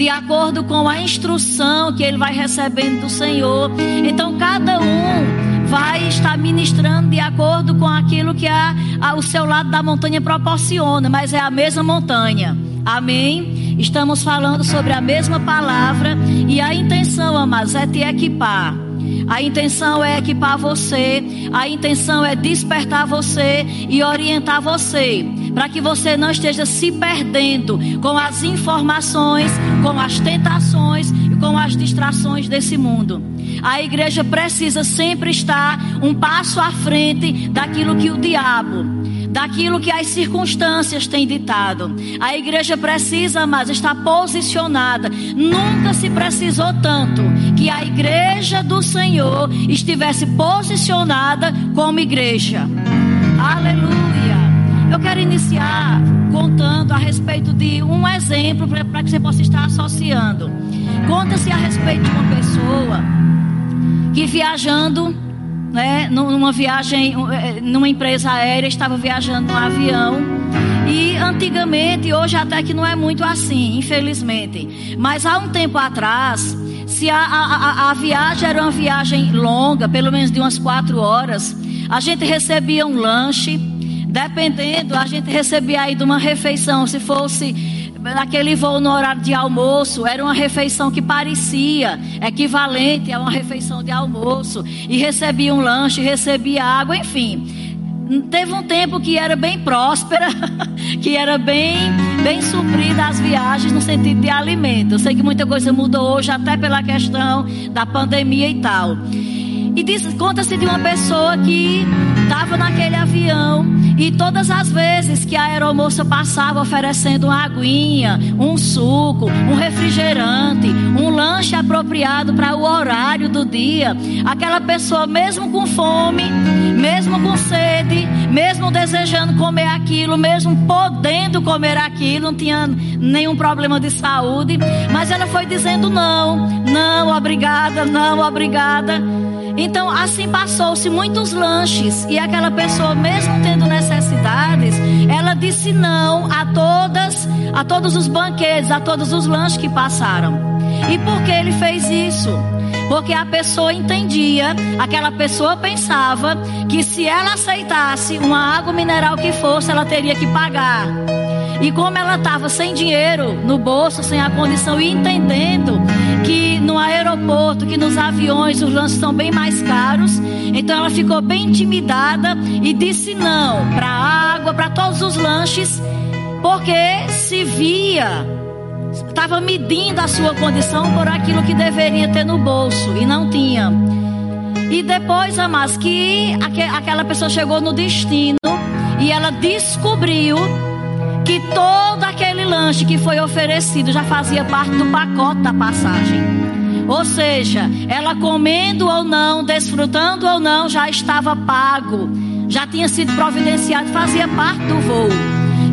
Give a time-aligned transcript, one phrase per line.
[0.00, 3.70] de acordo com a instrução que ele vai recebendo do Senhor.
[4.02, 9.44] Então cada um vai estar ministrando de acordo com aquilo que a, a, o seu
[9.44, 12.56] lado da montanha proporciona, mas é a mesma montanha.
[12.82, 13.76] Amém?
[13.78, 16.16] Estamos falando sobre a mesma palavra
[16.48, 18.74] e a intenção, amados, é te equipar.
[19.28, 21.22] A intenção é equipar você,
[21.52, 27.78] a intenção é despertar você e orientar você, para que você não esteja se perdendo
[28.00, 29.50] com as informações,
[29.82, 33.22] com as tentações e com as distrações desse mundo.
[33.62, 39.00] A igreja precisa sempre estar um passo à frente daquilo que o diabo
[39.30, 41.94] daquilo que as circunstâncias têm ditado.
[42.18, 45.08] A igreja precisa, mas estar posicionada.
[45.08, 47.22] Nunca se precisou tanto
[47.56, 52.68] que a igreja do Senhor estivesse posicionada como igreja.
[53.38, 53.99] Aleluia.
[54.90, 56.00] Eu quero iniciar
[56.32, 60.50] contando a respeito de um exemplo para que você possa estar associando.
[61.06, 63.00] Conta-se a respeito de uma pessoa
[64.12, 65.14] que viajando
[65.72, 70.18] né, numa viagem, eh, numa empresa aérea, estava viajando num avião.
[70.88, 74.96] E antigamente, hoje até que não é muito assim, infelizmente.
[74.98, 80.10] Mas há um tempo atrás, se a, a, a, viagem era uma viagem longa, pelo
[80.10, 81.56] menos de umas quatro horas,
[81.88, 83.58] a gente recebia um lanche,
[84.10, 87.54] dependendo, a gente recebia aí de uma refeição, se fosse
[88.00, 93.82] naquele voo no horário de almoço, era uma refeição que parecia equivalente a uma refeição
[93.82, 94.64] de almoço.
[94.66, 97.60] E recebia um lanche, recebia água, enfim.
[98.28, 100.28] Teve um tempo que era bem próspera,
[101.00, 101.76] que era bem,
[102.24, 104.94] bem suprida as viagens no sentido de alimento.
[104.94, 108.96] Eu sei que muita coisa mudou hoje, até pela questão da pandemia e tal.
[109.76, 111.86] E conta-se de uma pessoa que
[112.22, 113.64] estava naquele avião
[113.98, 120.68] e todas as vezes que a aeromoça passava oferecendo uma aguinha, um suco, um refrigerante,
[120.68, 127.36] um lanche apropriado para o horário do dia, aquela pessoa, mesmo com fome, mesmo com
[127.36, 134.58] sede, mesmo desejando comer aquilo, mesmo podendo comer aquilo, não tinha nenhum problema de saúde,
[134.90, 139.02] mas ela foi dizendo não, não, obrigada, não, obrigada.
[139.56, 144.74] Então, assim passou-se muitos lanches e aquela pessoa, mesmo tendo necessidades,
[145.08, 150.38] ela disse não a todas, a todos os banquetes, a todos os lanches que passaram.
[150.90, 152.30] E por que ele fez isso?
[152.88, 156.36] Porque a pessoa entendia, aquela pessoa pensava
[156.68, 160.86] que se ela aceitasse uma água mineral que fosse, ela teria que pagar.
[161.60, 165.80] E como ela estava sem dinheiro no bolso, sem a condição e entendendo
[166.30, 170.16] que no aeroporto, que nos aviões os lanches são bem mais caros,
[170.54, 175.82] então ela ficou bem intimidada e disse não para água, para todos os lanches,
[176.40, 178.24] porque se via
[179.08, 183.72] estava medindo a sua condição por aquilo que deveria ter no bolso e não tinha.
[184.70, 186.32] E depois, amados, que
[186.72, 188.38] aquela pessoa chegou no destino
[189.00, 190.36] e ela descobriu
[191.30, 196.20] que todo aquele lanche que foi oferecido já fazia parte do pacote da passagem.
[196.88, 202.10] Ou seja, ela comendo ou não, desfrutando ou não, já estava pago,
[202.48, 205.08] já tinha sido providenciado, fazia parte do voo.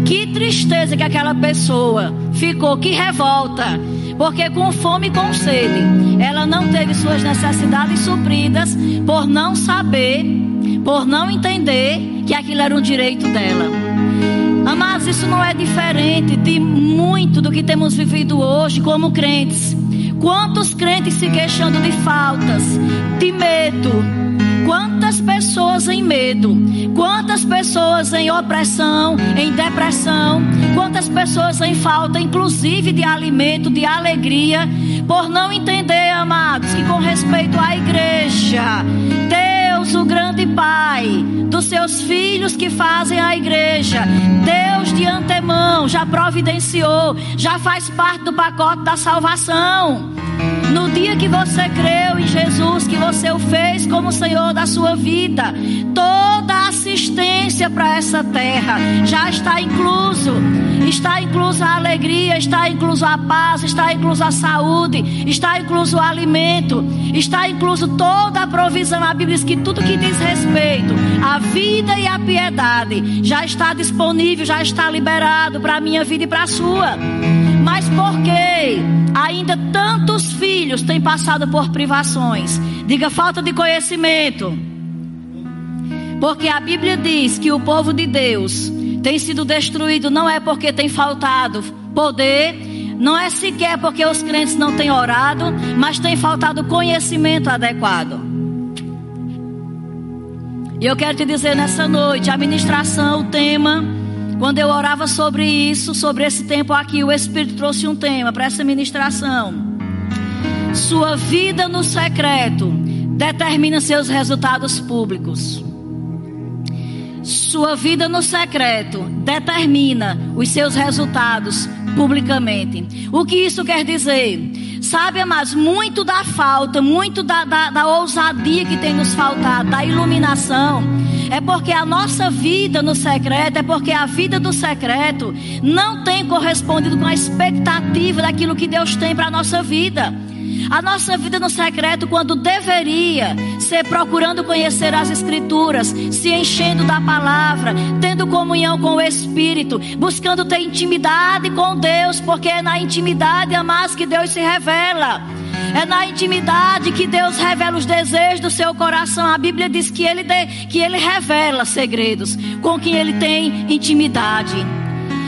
[0.06, 3.80] Que tristeza que aquela pessoa ficou, que revolta,
[4.16, 5.82] porque com fome e com sede,
[6.20, 10.24] ela não teve suas necessidades supridas por não saber,
[10.86, 13.87] por não entender que aquilo era um direito dela.
[14.68, 19.74] Amados, isso não é diferente de muito do que temos vivido hoje como crentes.
[20.20, 22.64] Quantos crentes se queixando de faltas,
[23.18, 23.90] de medo?
[24.66, 26.58] Quantas pessoas em medo?
[26.94, 30.42] Quantas pessoas em opressão, em depressão?
[30.76, 34.68] Quantas pessoas em falta, inclusive de alimento, de alegria,
[35.08, 37.97] por não entender, amados, que com respeito à igreja,
[42.48, 44.04] filhos que fazem a igreja.
[44.46, 50.12] Deus de antemão já providenciou, já faz parte do pacote da salvação.
[50.72, 54.96] No dia que você creu em Jesus, que você o fez como Senhor da sua
[54.96, 55.54] vida,
[55.94, 56.37] toda a
[56.70, 60.34] assistência para essa terra já está incluso.
[60.88, 66.00] Está incluso a alegria, está incluso a paz, está incluso a saúde, está incluso o
[66.00, 66.84] alimento,
[67.14, 69.04] está incluso toda a provisão.
[69.04, 70.94] A Bíblia diz que tudo que diz respeito
[71.24, 76.24] à vida e à piedade já está disponível, já está liberado para a minha vida
[76.24, 76.96] e para a sua.
[77.64, 78.80] Mas por que
[79.14, 82.62] ainda tantos filhos têm passado por privações?
[82.86, 84.67] Diga falta de conhecimento.
[86.20, 88.72] Porque a Bíblia diz que o povo de Deus
[89.04, 92.54] tem sido destruído não é porque tem faltado poder,
[93.00, 95.46] Não é sequer porque os crentes não têm orado,
[95.78, 98.20] mas tem faltado conhecimento adequado.
[100.82, 103.84] E eu quero te dizer nessa noite, a ministração, o tema,
[104.40, 108.46] quando eu orava sobre isso, sobre esse tempo aqui, o Espírito trouxe um tema para
[108.46, 109.54] essa ministração.
[110.74, 112.68] Sua vida no secreto
[113.16, 115.67] determina seus resultados públicos.
[117.28, 123.10] Sua vida no secreto determina os seus resultados publicamente.
[123.12, 124.80] O que isso quer dizer?
[124.82, 129.84] Sabe, mas muito da falta, muito da, da, da ousadia que tem nos faltado, da
[129.84, 130.82] iluminação,
[131.30, 136.26] é porque a nossa vida no secreto, é porque a vida do secreto não tem
[136.26, 140.14] correspondido com a expectativa daquilo que Deus tem para a nossa vida.
[140.70, 147.00] A nossa vida no secreto, quando deveria ser procurando conhecer as Escrituras, se enchendo da
[147.00, 153.56] palavra, tendo comunhão com o Espírito, buscando ter intimidade com Deus, porque é na intimidade,
[153.64, 155.22] mais que Deus se revela.
[155.76, 159.26] É na intimidade que Deus revela os desejos do seu coração.
[159.26, 164.56] A Bíblia diz que Ele, de, que ele revela segredos com quem Ele tem intimidade.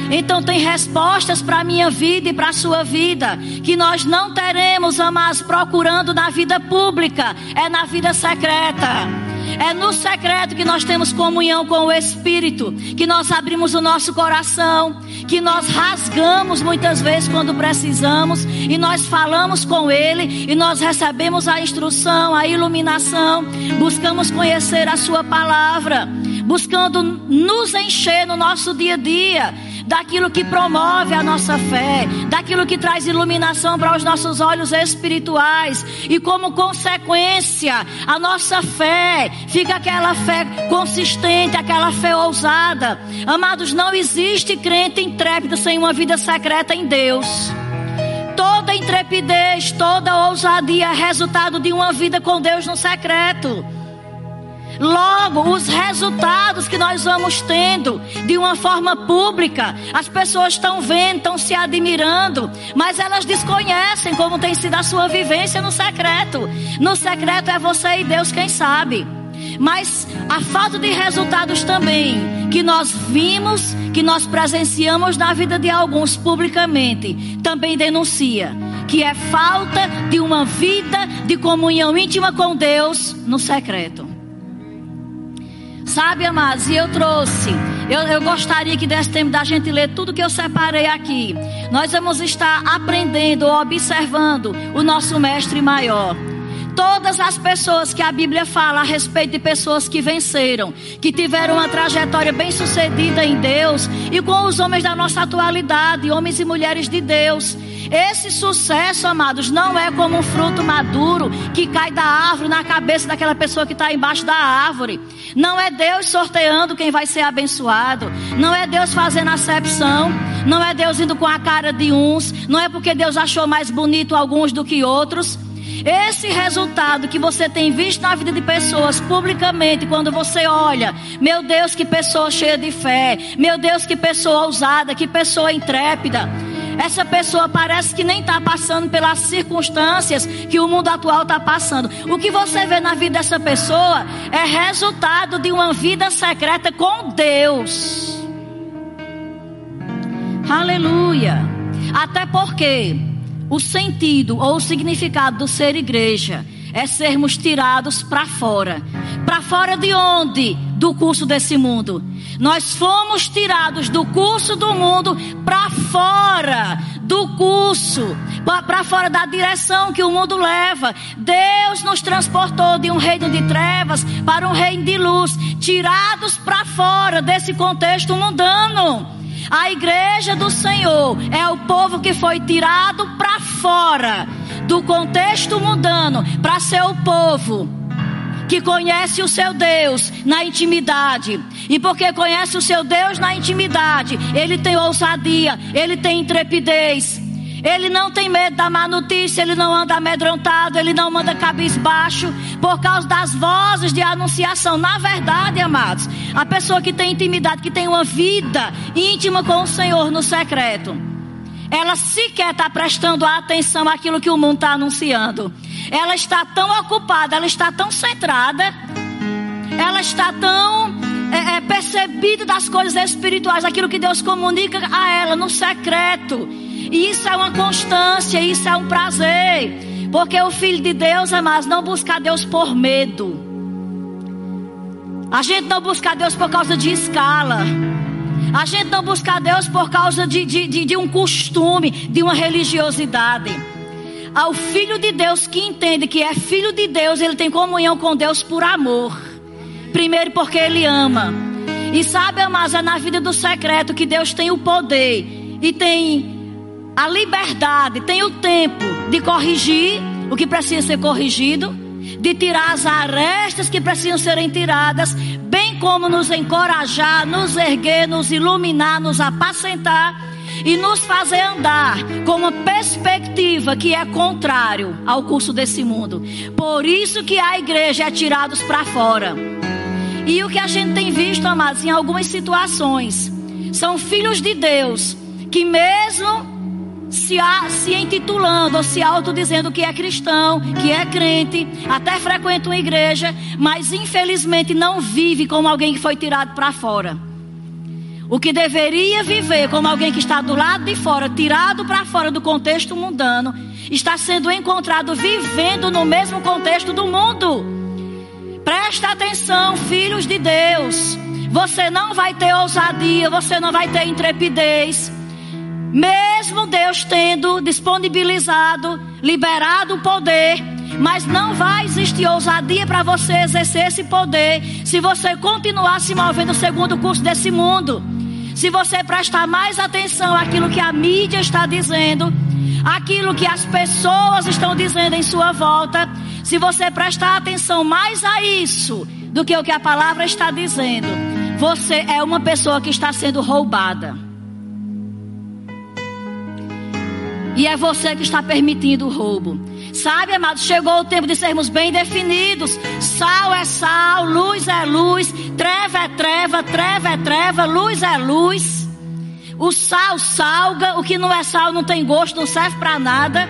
[0.10, 4.34] Então tem respostas para a minha vida e para a sua vida que nós não
[4.34, 9.30] teremos, amados, procurando na vida pública, é na vida secreta.
[9.60, 14.14] É no secreto que nós temos comunhão com o Espírito, que nós abrimos o nosso
[14.14, 20.80] coração, que nós rasgamos muitas vezes quando precisamos e nós falamos com Ele e nós
[20.80, 23.44] recebemos a instrução, a iluminação,
[23.80, 26.08] buscamos conhecer a Sua palavra,
[26.46, 29.54] buscando nos encher no nosso dia a dia
[29.90, 35.84] daquilo que promove a nossa fé, daquilo que traz iluminação para os nossos olhos espirituais,
[36.08, 37.74] e como consequência,
[38.06, 43.00] a nossa fé fica aquela fé consistente, aquela fé ousada.
[43.26, 47.52] Amados, não existe crente intrépido sem uma vida secreta em Deus
[48.36, 53.79] toda intrepidez, toda ousadia é resultado de uma vida com Deus no secreto.
[54.80, 61.18] Logo, os resultados que nós vamos tendo de uma forma pública, as pessoas estão vendo,
[61.18, 66.50] estão se admirando, mas elas desconhecem como tem sido a sua vivência no secreto.
[66.80, 69.06] No secreto é você e Deus quem sabe.
[69.60, 75.70] Mas a falta de resultados também que nós vimos, que nós presenciamos na vida de
[75.70, 78.52] alguns publicamente, também denuncia
[78.88, 84.19] que é falta de uma vida de comunhão íntima com Deus no secreto.
[85.90, 87.50] Sabe, amados, e eu trouxe.
[87.90, 91.36] Eu, eu gostaria que desse tempo da gente ler tudo que eu separei aqui.
[91.72, 96.16] Nós vamos estar aprendendo, observando o nosso mestre maior.
[96.80, 100.72] Todas as pessoas que a Bíblia fala a respeito de pessoas que venceram,
[101.02, 106.10] que tiveram uma trajetória bem sucedida em Deus e com os homens da nossa atualidade,
[106.10, 107.58] homens e mulheres de Deus.
[107.92, 113.10] Esse sucesso, amados, não é como um fruto maduro que cai da árvore na cabeça
[113.10, 115.02] daquela pessoa que está embaixo da árvore.
[115.36, 118.10] Não é Deus sorteando quem vai ser abençoado.
[118.38, 120.14] Não é Deus fazendo acepção.
[120.46, 122.48] Não é Deus indo com a cara de uns.
[122.48, 125.38] Não é porque Deus achou mais bonito alguns do que outros.
[125.86, 131.44] Esse resultado que você tem visto na vida de pessoas publicamente, quando você olha, meu
[131.44, 136.30] Deus, que pessoa cheia de fé, meu Deus, que pessoa ousada, que pessoa intrépida.
[136.78, 141.90] Essa pessoa parece que nem está passando pelas circunstâncias que o mundo atual está passando.
[142.10, 147.10] O que você vê na vida dessa pessoa é resultado de uma vida secreta com
[147.10, 148.18] Deus.
[150.50, 151.38] Aleluia.
[151.94, 153.09] Até porque
[153.50, 158.82] o sentido ou o significado do ser igreja é sermos tirados para fora.
[159.26, 160.54] Para fora de onde?
[160.76, 162.04] Do curso desse mundo.
[162.40, 168.16] Nós fomos tirados do curso do mundo para fora do curso,
[168.46, 170.94] para fora da direção que o mundo leva.
[171.18, 176.64] Deus nos transportou de um reino de trevas para um reino de luz, tirados para
[176.66, 179.19] fora desse contexto mundano.
[179.50, 184.28] A igreja do Senhor é o povo que foi tirado para fora
[184.68, 187.68] do contexto mundano para ser o povo
[188.48, 191.40] que conhece o seu Deus na intimidade.
[191.70, 197.29] E porque conhece o seu Deus na intimidade, ele tem ousadia, ele tem intrepidez.
[197.64, 202.34] Ele não tem medo da má notícia, ele não anda amedrontado, ele não manda cabisbaixo
[202.62, 204.78] por causa das vozes de anunciação.
[204.78, 209.68] Na verdade, amados, a pessoa que tem intimidade, que tem uma vida íntima com o
[209.68, 210.96] Senhor no secreto,
[211.72, 215.54] ela sequer está prestando atenção àquilo que o mundo está anunciando.
[215.92, 218.74] Ela está tão ocupada, ela está tão centrada,
[219.78, 225.36] ela está tão é, é percebido das coisas espirituais, aquilo que Deus comunica a ela
[225.36, 226.48] no secreto.
[226.50, 230.10] E isso é uma constância, isso é um prazer.
[230.12, 233.48] Porque o filho de Deus, amados, não busca Deus por medo.
[235.32, 237.60] A gente não busca Deus por causa de escala.
[238.52, 242.34] A gente não busca Deus por causa de, de, de, de um costume, de uma
[242.34, 243.52] religiosidade.
[244.34, 248.16] Ao filho de Deus que entende que é filho de Deus, ele tem comunhão com
[248.16, 249.29] Deus por amor.
[249.92, 251.34] Primeiro porque ele ama.
[251.94, 255.26] E sabe, amados, é na vida do secreto que Deus tem o poder
[255.62, 256.40] e tem
[256.96, 261.74] a liberdade, tem o tempo de corrigir o que precisa ser corrigido,
[262.20, 268.32] de tirar as arestas que precisam serem tiradas, bem como nos encorajar, nos erguer, nos
[268.32, 270.30] iluminar, nos apacentar
[270.66, 276.22] e nos fazer andar com uma perspectiva que é contrário ao curso desse mundo.
[276.56, 279.36] Por isso que a igreja é tirados para fora.
[280.26, 283.32] E o que a gente tem visto, amados, em algumas situações,
[283.74, 285.18] são filhos de Deus
[285.52, 286.60] que mesmo
[287.10, 292.70] se, a, se intitulando ou se autodizendo que é cristão, que é crente, até frequenta
[292.70, 297.18] uma igreja, mas infelizmente não vive como alguém que foi tirado para fora.
[298.30, 302.30] O que deveria viver como alguém que está do lado de fora, tirado para fora
[302.30, 303.56] do contexto mundano,
[303.90, 307.79] está sendo encontrado vivendo no mesmo contexto do mundo.
[308.70, 311.18] Presta atenção, filhos de Deus.
[311.50, 315.12] Você não vai ter ousadia, você não vai ter intrepidez
[315.92, 320.58] mesmo Deus tendo disponibilizado, liberado o poder,
[321.00, 326.54] mas não vai existir ousadia para você exercer esse poder se você continuar se movendo
[326.54, 328.04] segundo o curso desse mundo.
[328.60, 332.26] Se você prestar mais atenção àquilo que a mídia está dizendo,
[332.84, 336.10] aquilo que as pessoas estão dizendo em sua volta,
[336.44, 341.08] se você prestar atenção mais a isso do que o que a palavra está dizendo,
[341.58, 344.14] você é uma pessoa que está sendo roubada.
[347.56, 349.58] E é você que está permitindo o roubo.
[349.94, 352.80] Sabe, amados, chegou o tempo de sermos bem definidos.
[353.00, 358.88] Sal é sal, luz é luz, treva é treva, treva é treva, luz é luz.
[359.58, 363.50] O sal salga, o que não é sal não tem gosto, não serve para nada.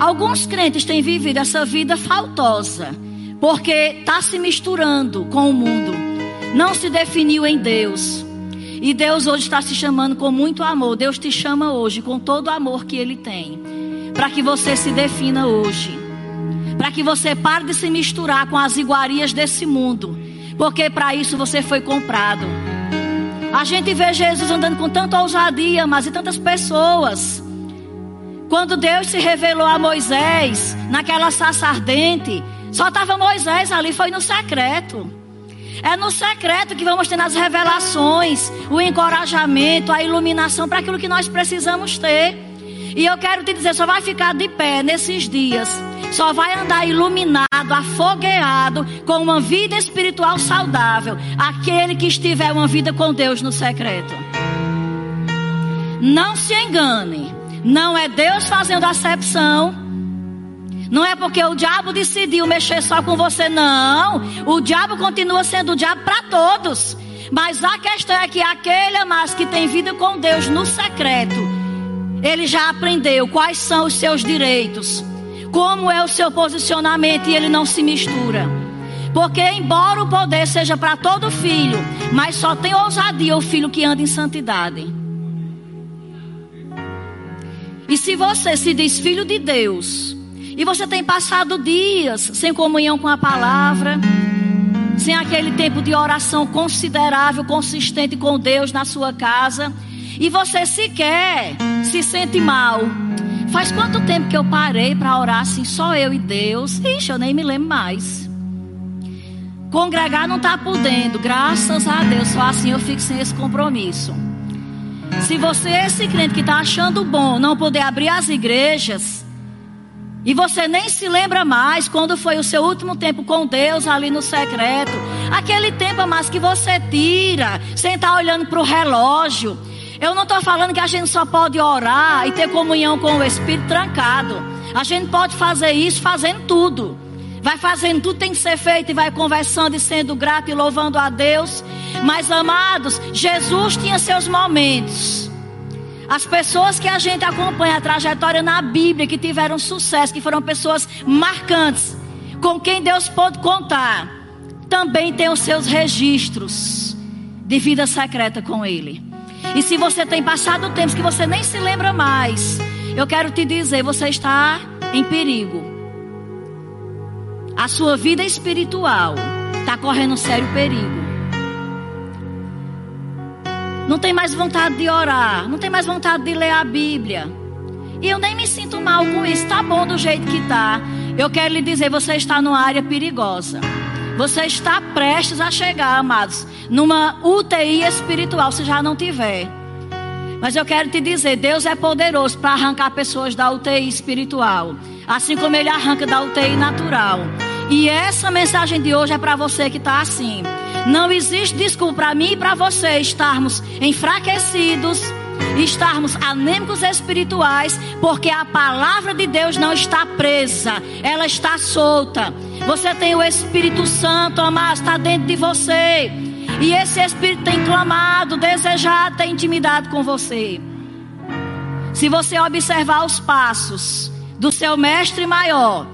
[0.00, 2.88] Alguns crentes têm vivido essa vida faltosa,
[3.40, 5.92] porque está se misturando com o mundo.
[6.54, 8.24] Não se definiu em Deus.
[8.80, 10.96] E Deus hoje está se chamando com muito amor.
[10.96, 13.63] Deus te chama hoje com todo o amor que Ele tem.
[14.14, 15.98] Para que você se defina hoje.
[16.78, 20.16] Para que você pare de se misturar com as iguarias desse mundo.
[20.56, 22.46] Porque para isso você foi comprado.
[23.52, 27.42] A gente vê Jesus andando com tanta ousadia, mas e tantas pessoas.
[28.48, 32.42] Quando Deus se revelou a Moisés, naquela saça ardente,
[32.72, 35.08] só estava Moisés ali, foi no secreto.
[35.82, 41.08] É no secreto que vamos ter as revelações, o encorajamento, a iluminação para aquilo que
[41.08, 42.36] nós precisamos ter.
[42.94, 45.68] E eu quero te dizer, só vai ficar de pé nesses dias.
[46.12, 51.16] Só vai andar iluminado, afogueado, com uma vida espiritual saudável.
[51.36, 54.14] Aquele que estiver uma vida com Deus no secreto.
[56.00, 57.34] Não se engane.
[57.64, 59.84] Não é Deus fazendo acepção
[60.94, 64.22] não é porque o diabo decidiu mexer só com você, não.
[64.46, 66.96] O diabo continua sendo o diabo para todos.
[67.32, 71.34] Mas a questão é que aquele mais que tem vida com Deus no secreto,
[72.24, 75.04] ele já aprendeu quais são os seus direitos,
[75.52, 78.48] como é o seu posicionamento e ele não se mistura.
[79.12, 81.78] Porque, embora o poder seja para todo filho,
[82.12, 84.92] mas só tem ousadia o filho que anda em santidade.
[87.86, 90.16] E se você se diz filho de Deus,
[90.56, 94.00] e você tem passado dias sem comunhão com a palavra,
[94.96, 99.72] sem aquele tempo de oração considerável, consistente com Deus na sua casa,
[100.18, 102.80] e você sequer se sente mal.
[103.50, 106.78] Faz quanto tempo que eu parei para orar assim, só eu e Deus?
[106.78, 108.28] Ixi, eu nem me lembro mais.
[109.70, 114.14] Congregar não está podendo, graças a Deus, só assim eu fico sem esse compromisso.
[115.22, 119.24] Se você, esse crente que está achando bom, não poder abrir as igrejas,
[120.24, 124.10] e você nem se lembra mais quando foi o seu último tempo com Deus ali
[124.10, 124.92] no secreto.
[125.30, 129.58] Aquele tempo mais que você tira, sem estar olhando para o relógio.
[130.00, 133.24] Eu não estou falando que a gente só pode orar e ter comunhão com o
[133.24, 134.42] Espírito trancado.
[134.74, 136.98] A gente pode fazer isso fazendo tudo.
[137.40, 140.98] Vai fazendo tudo tem que ser feito e vai conversando e sendo grato e louvando
[140.98, 141.62] a Deus.
[142.02, 145.30] Mas amados, Jesus tinha seus momentos.
[146.08, 150.42] As pessoas que a gente acompanha a trajetória na Bíblia, que tiveram sucesso, que foram
[150.42, 151.96] pessoas marcantes,
[152.42, 154.10] com quem Deus pôde contar,
[154.68, 156.96] também tem os seus registros
[157.46, 159.13] de vida secreta com Ele.
[159.54, 162.58] E se você tem passado tempos que você nem se lembra mais,
[162.96, 164.60] eu quero te dizer, você está
[164.92, 165.62] em perigo.
[167.56, 169.14] A sua vida espiritual
[169.60, 171.04] está correndo sério perigo.
[173.88, 177.30] Não tem mais vontade de orar, não tem mais vontade de ler a Bíblia.
[178.00, 180.80] E eu nem me sinto mal com isso, tá bom do jeito que tá.
[181.16, 183.60] Eu quero lhe dizer, você está numa área perigosa.
[184.16, 189.48] Você está prestes a chegar, amados, numa UTI espiritual, se já não tiver.
[190.40, 195.36] Mas eu quero te dizer, Deus é poderoso para arrancar pessoas da UTI espiritual, assim
[195.36, 197.18] como ele arranca da UTI natural.
[197.70, 200.42] E essa mensagem de hoje é para você que está assim.
[200.86, 205.00] Não existe desculpa para mim e para você estarmos enfraquecidos,
[205.58, 212.32] estarmos anêmicos espirituais, porque a palavra de Deus não está presa, ela está solta.
[212.66, 216.10] Você tem o Espírito Santo, amado, está dentro de você.
[216.60, 220.60] E esse Espírito tem clamado, desejado, tem intimidade com você.
[221.92, 225.86] Se você observar os passos do seu mestre maior,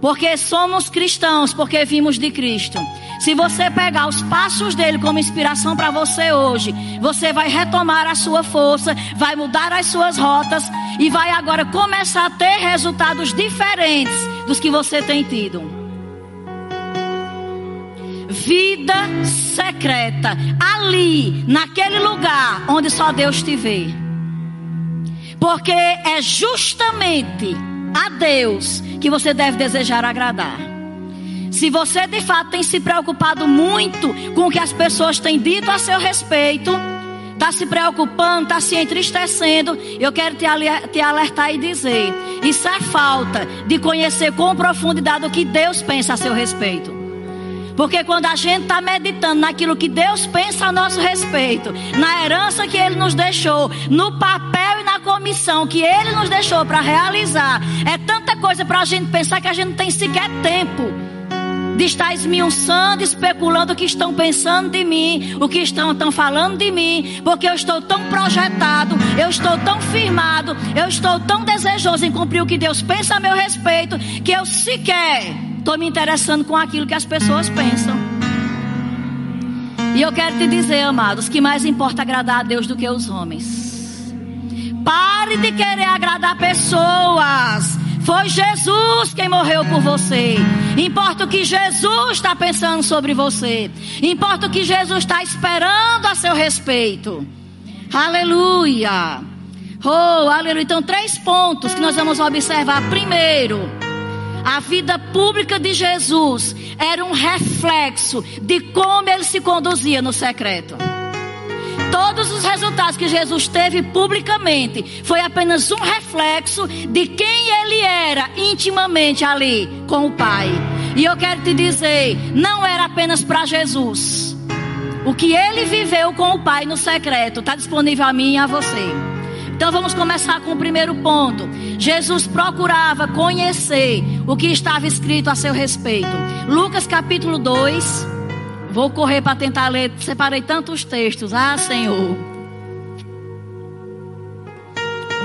[0.00, 2.78] porque somos cristãos, porque vimos de Cristo.
[3.20, 8.14] Se você pegar os passos dele como inspiração para você hoje, você vai retomar a
[8.14, 10.64] sua força, vai mudar as suas rotas
[10.98, 14.16] e vai agora começar a ter resultados diferentes
[14.46, 15.80] dos que você tem tido.
[18.30, 23.88] Vida secreta, ali, naquele lugar onde só Deus te vê.
[25.38, 27.56] Porque é justamente
[27.94, 30.58] a Deus que você deve desejar agradar.
[31.50, 35.70] Se você de fato tem se preocupado muito com o que as pessoas têm dito
[35.70, 36.70] a seu respeito,
[37.32, 43.46] está se preocupando, está se entristecendo, eu quero te alertar e dizer: isso é falta
[43.66, 46.99] de conhecer com profundidade o que Deus pensa a seu respeito.
[47.80, 52.68] Porque quando a gente está meditando naquilo que Deus pensa a nosso respeito, na herança
[52.68, 57.58] que Ele nos deixou, no papel e na comissão que Ele nos deixou para realizar,
[57.90, 60.92] é tanta coisa para a gente pensar que a gente não tem sequer tempo
[61.78, 66.58] de estar esmiuçando, especulando o que estão pensando de mim, o que estão, estão falando
[66.58, 72.04] de mim, porque eu estou tão projetado, eu estou tão firmado, eu estou tão desejoso
[72.04, 76.44] em cumprir o que Deus pensa a meu respeito, que eu sequer estou me interessando
[76.44, 77.94] com aquilo que as pessoas pensam.
[79.94, 83.08] E eu quero te dizer, amados, que mais importa agradar a Deus do que os
[83.08, 84.12] homens.
[84.84, 87.78] Pare de querer agradar pessoas.
[88.02, 90.36] Foi Jesus quem morreu por você.
[90.76, 93.70] Importa o que Jesus está pensando sobre você.
[94.02, 97.26] Importa o que Jesus está esperando a seu respeito.
[97.92, 99.20] Aleluia.
[99.84, 100.62] Oh, aleluia.
[100.62, 102.88] Então, três pontos que nós vamos observar.
[102.88, 103.68] Primeiro,
[104.44, 110.76] a vida pública de Jesus era um reflexo de como ele se conduzia no secreto.
[111.90, 118.30] Todos os resultados que Jesus teve publicamente foi apenas um reflexo de quem ele era
[118.36, 120.48] intimamente ali com o Pai.
[120.96, 124.36] E eu quero te dizer, não era apenas para Jesus.
[125.04, 128.46] O que ele viveu com o Pai no secreto está disponível a mim e a
[128.46, 129.10] você.
[129.60, 131.46] Então vamos começar com o primeiro ponto.
[131.78, 136.08] Jesus procurava conhecer o que estava escrito a seu respeito.
[136.48, 138.06] Lucas capítulo 2.
[138.70, 139.92] Vou correr para tentar ler.
[139.98, 141.34] Separei tantos textos.
[141.34, 142.16] Ah, Senhor.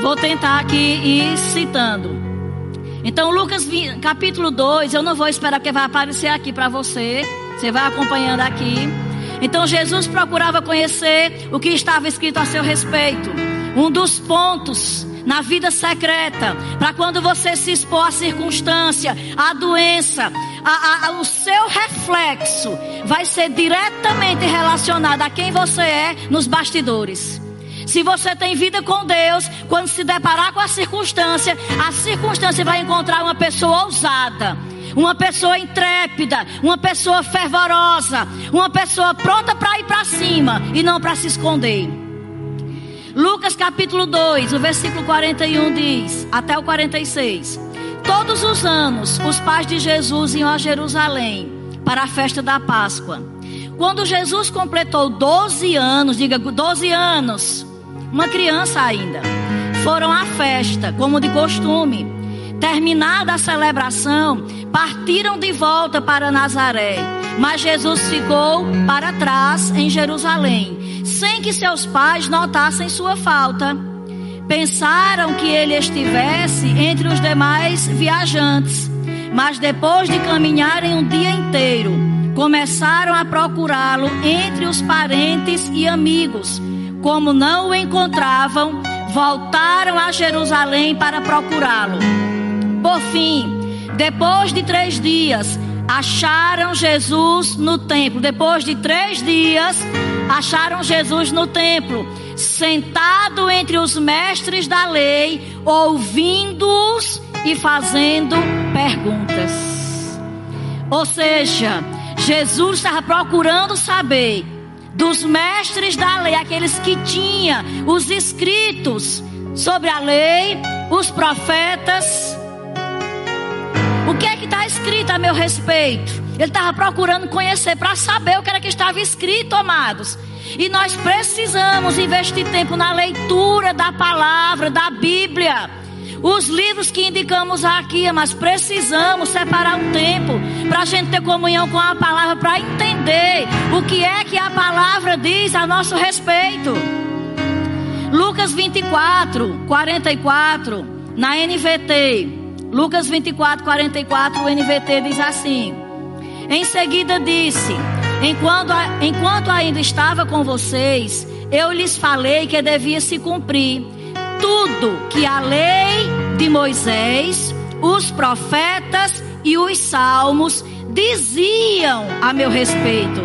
[0.01, 2.09] Vou tentar aqui ir citando.
[3.05, 3.65] Então, Lucas
[4.01, 7.21] capítulo 2, eu não vou esperar que vai aparecer aqui para você.
[7.57, 8.89] Você vai acompanhando aqui.
[9.41, 13.44] Então, Jesus procurava conhecer o que estava escrito a seu respeito.
[13.75, 20.31] Um dos pontos na vida secreta, para quando você se expor à circunstância, à doença,
[20.63, 27.41] a, a, o seu reflexo vai ser diretamente relacionado a quem você é nos bastidores.
[27.87, 32.81] Se você tem vida com Deus, quando se deparar com a circunstância, a circunstância vai
[32.81, 34.57] encontrar uma pessoa ousada,
[34.95, 40.99] uma pessoa intrépida, uma pessoa fervorosa, uma pessoa pronta para ir para cima e não
[40.99, 42.04] para se esconder.
[43.15, 47.57] Lucas capítulo 2, o versículo 41 diz, até o 46.
[48.03, 51.49] Todos os anos, os pais de Jesus iam a Jerusalém
[51.85, 53.23] para a festa da Páscoa.
[53.77, 57.65] Quando Jesus completou 12 anos, diga 12 anos,
[58.11, 59.21] uma criança ainda,
[59.81, 62.05] foram à festa, como de costume.
[62.59, 66.97] Terminada a celebração, partiram de volta para Nazaré.
[67.39, 70.75] Mas Jesus ficou para trás em Jerusalém
[71.15, 73.75] sem que seus pais notassem sua falta.
[74.47, 78.91] Pensaram que ele estivesse entre os demais viajantes,
[79.33, 81.93] mas depois de caminharem um dia inteiro,
[82.35, 86.61] começaram a procurá-lo entre os parentes e amigos.
[87.01, 88.81] Como não o encontravam,
[89.13, 91.97] voltaram a Jerusalém para procurá-lo.
[92.83, 93.45] Por fim,
[93.95, 98.19] depois de três dias, acharam Jesus no templo.
[98.19, 99.81] Depois de três dias,
[100.29, 108.35] acharam Jesus no templo, sentado entre os mestres da lei, ouvindo-os e fazendo
[108.73, 110.19] perguntas.
[110.89, 111.83] Ou seja,
[112.17, 114.45] Jesus estava procurando saber
[114.93, 119.23] dos mestres da lei, aqueles que tinham os escritos
[119.55, 120.57] sobre a lei,
[120.89, 122.44] os profetas.
[124.07, 126.11] O que é que está escrito a meu respeito?
[126.35, 130.17] Ele estava procurando conhecer para saber o que era que estava escrito, amados.
[130.59, 135.69] E nós precisamos investir tempo na leitura da palavra, da Bíblia.
[136.21, 140.33] Os livros que indicamos aqui, mas precisamos separar um tempo
[140.69, 144.51] para a gente ter comunhão com a palavra, para entender o que é que a
[144.51, 146.73] palavra diz a nosso respeito.
[148.11, 152.34] Lucas 24, 44, na NVT.
[152.75, 155.73] Lucas 24, 44, o NVT diz assim:
[156.49, 157.73] Em seguida disse:
[158.21, 163.81] enquanto, enquanto ainda estava com vocês, eu lhes falei que devia se cumprir
[164.41, 173.21] tudo que a lei de Moisés, os profetas e os salmos diziam a meu respeito.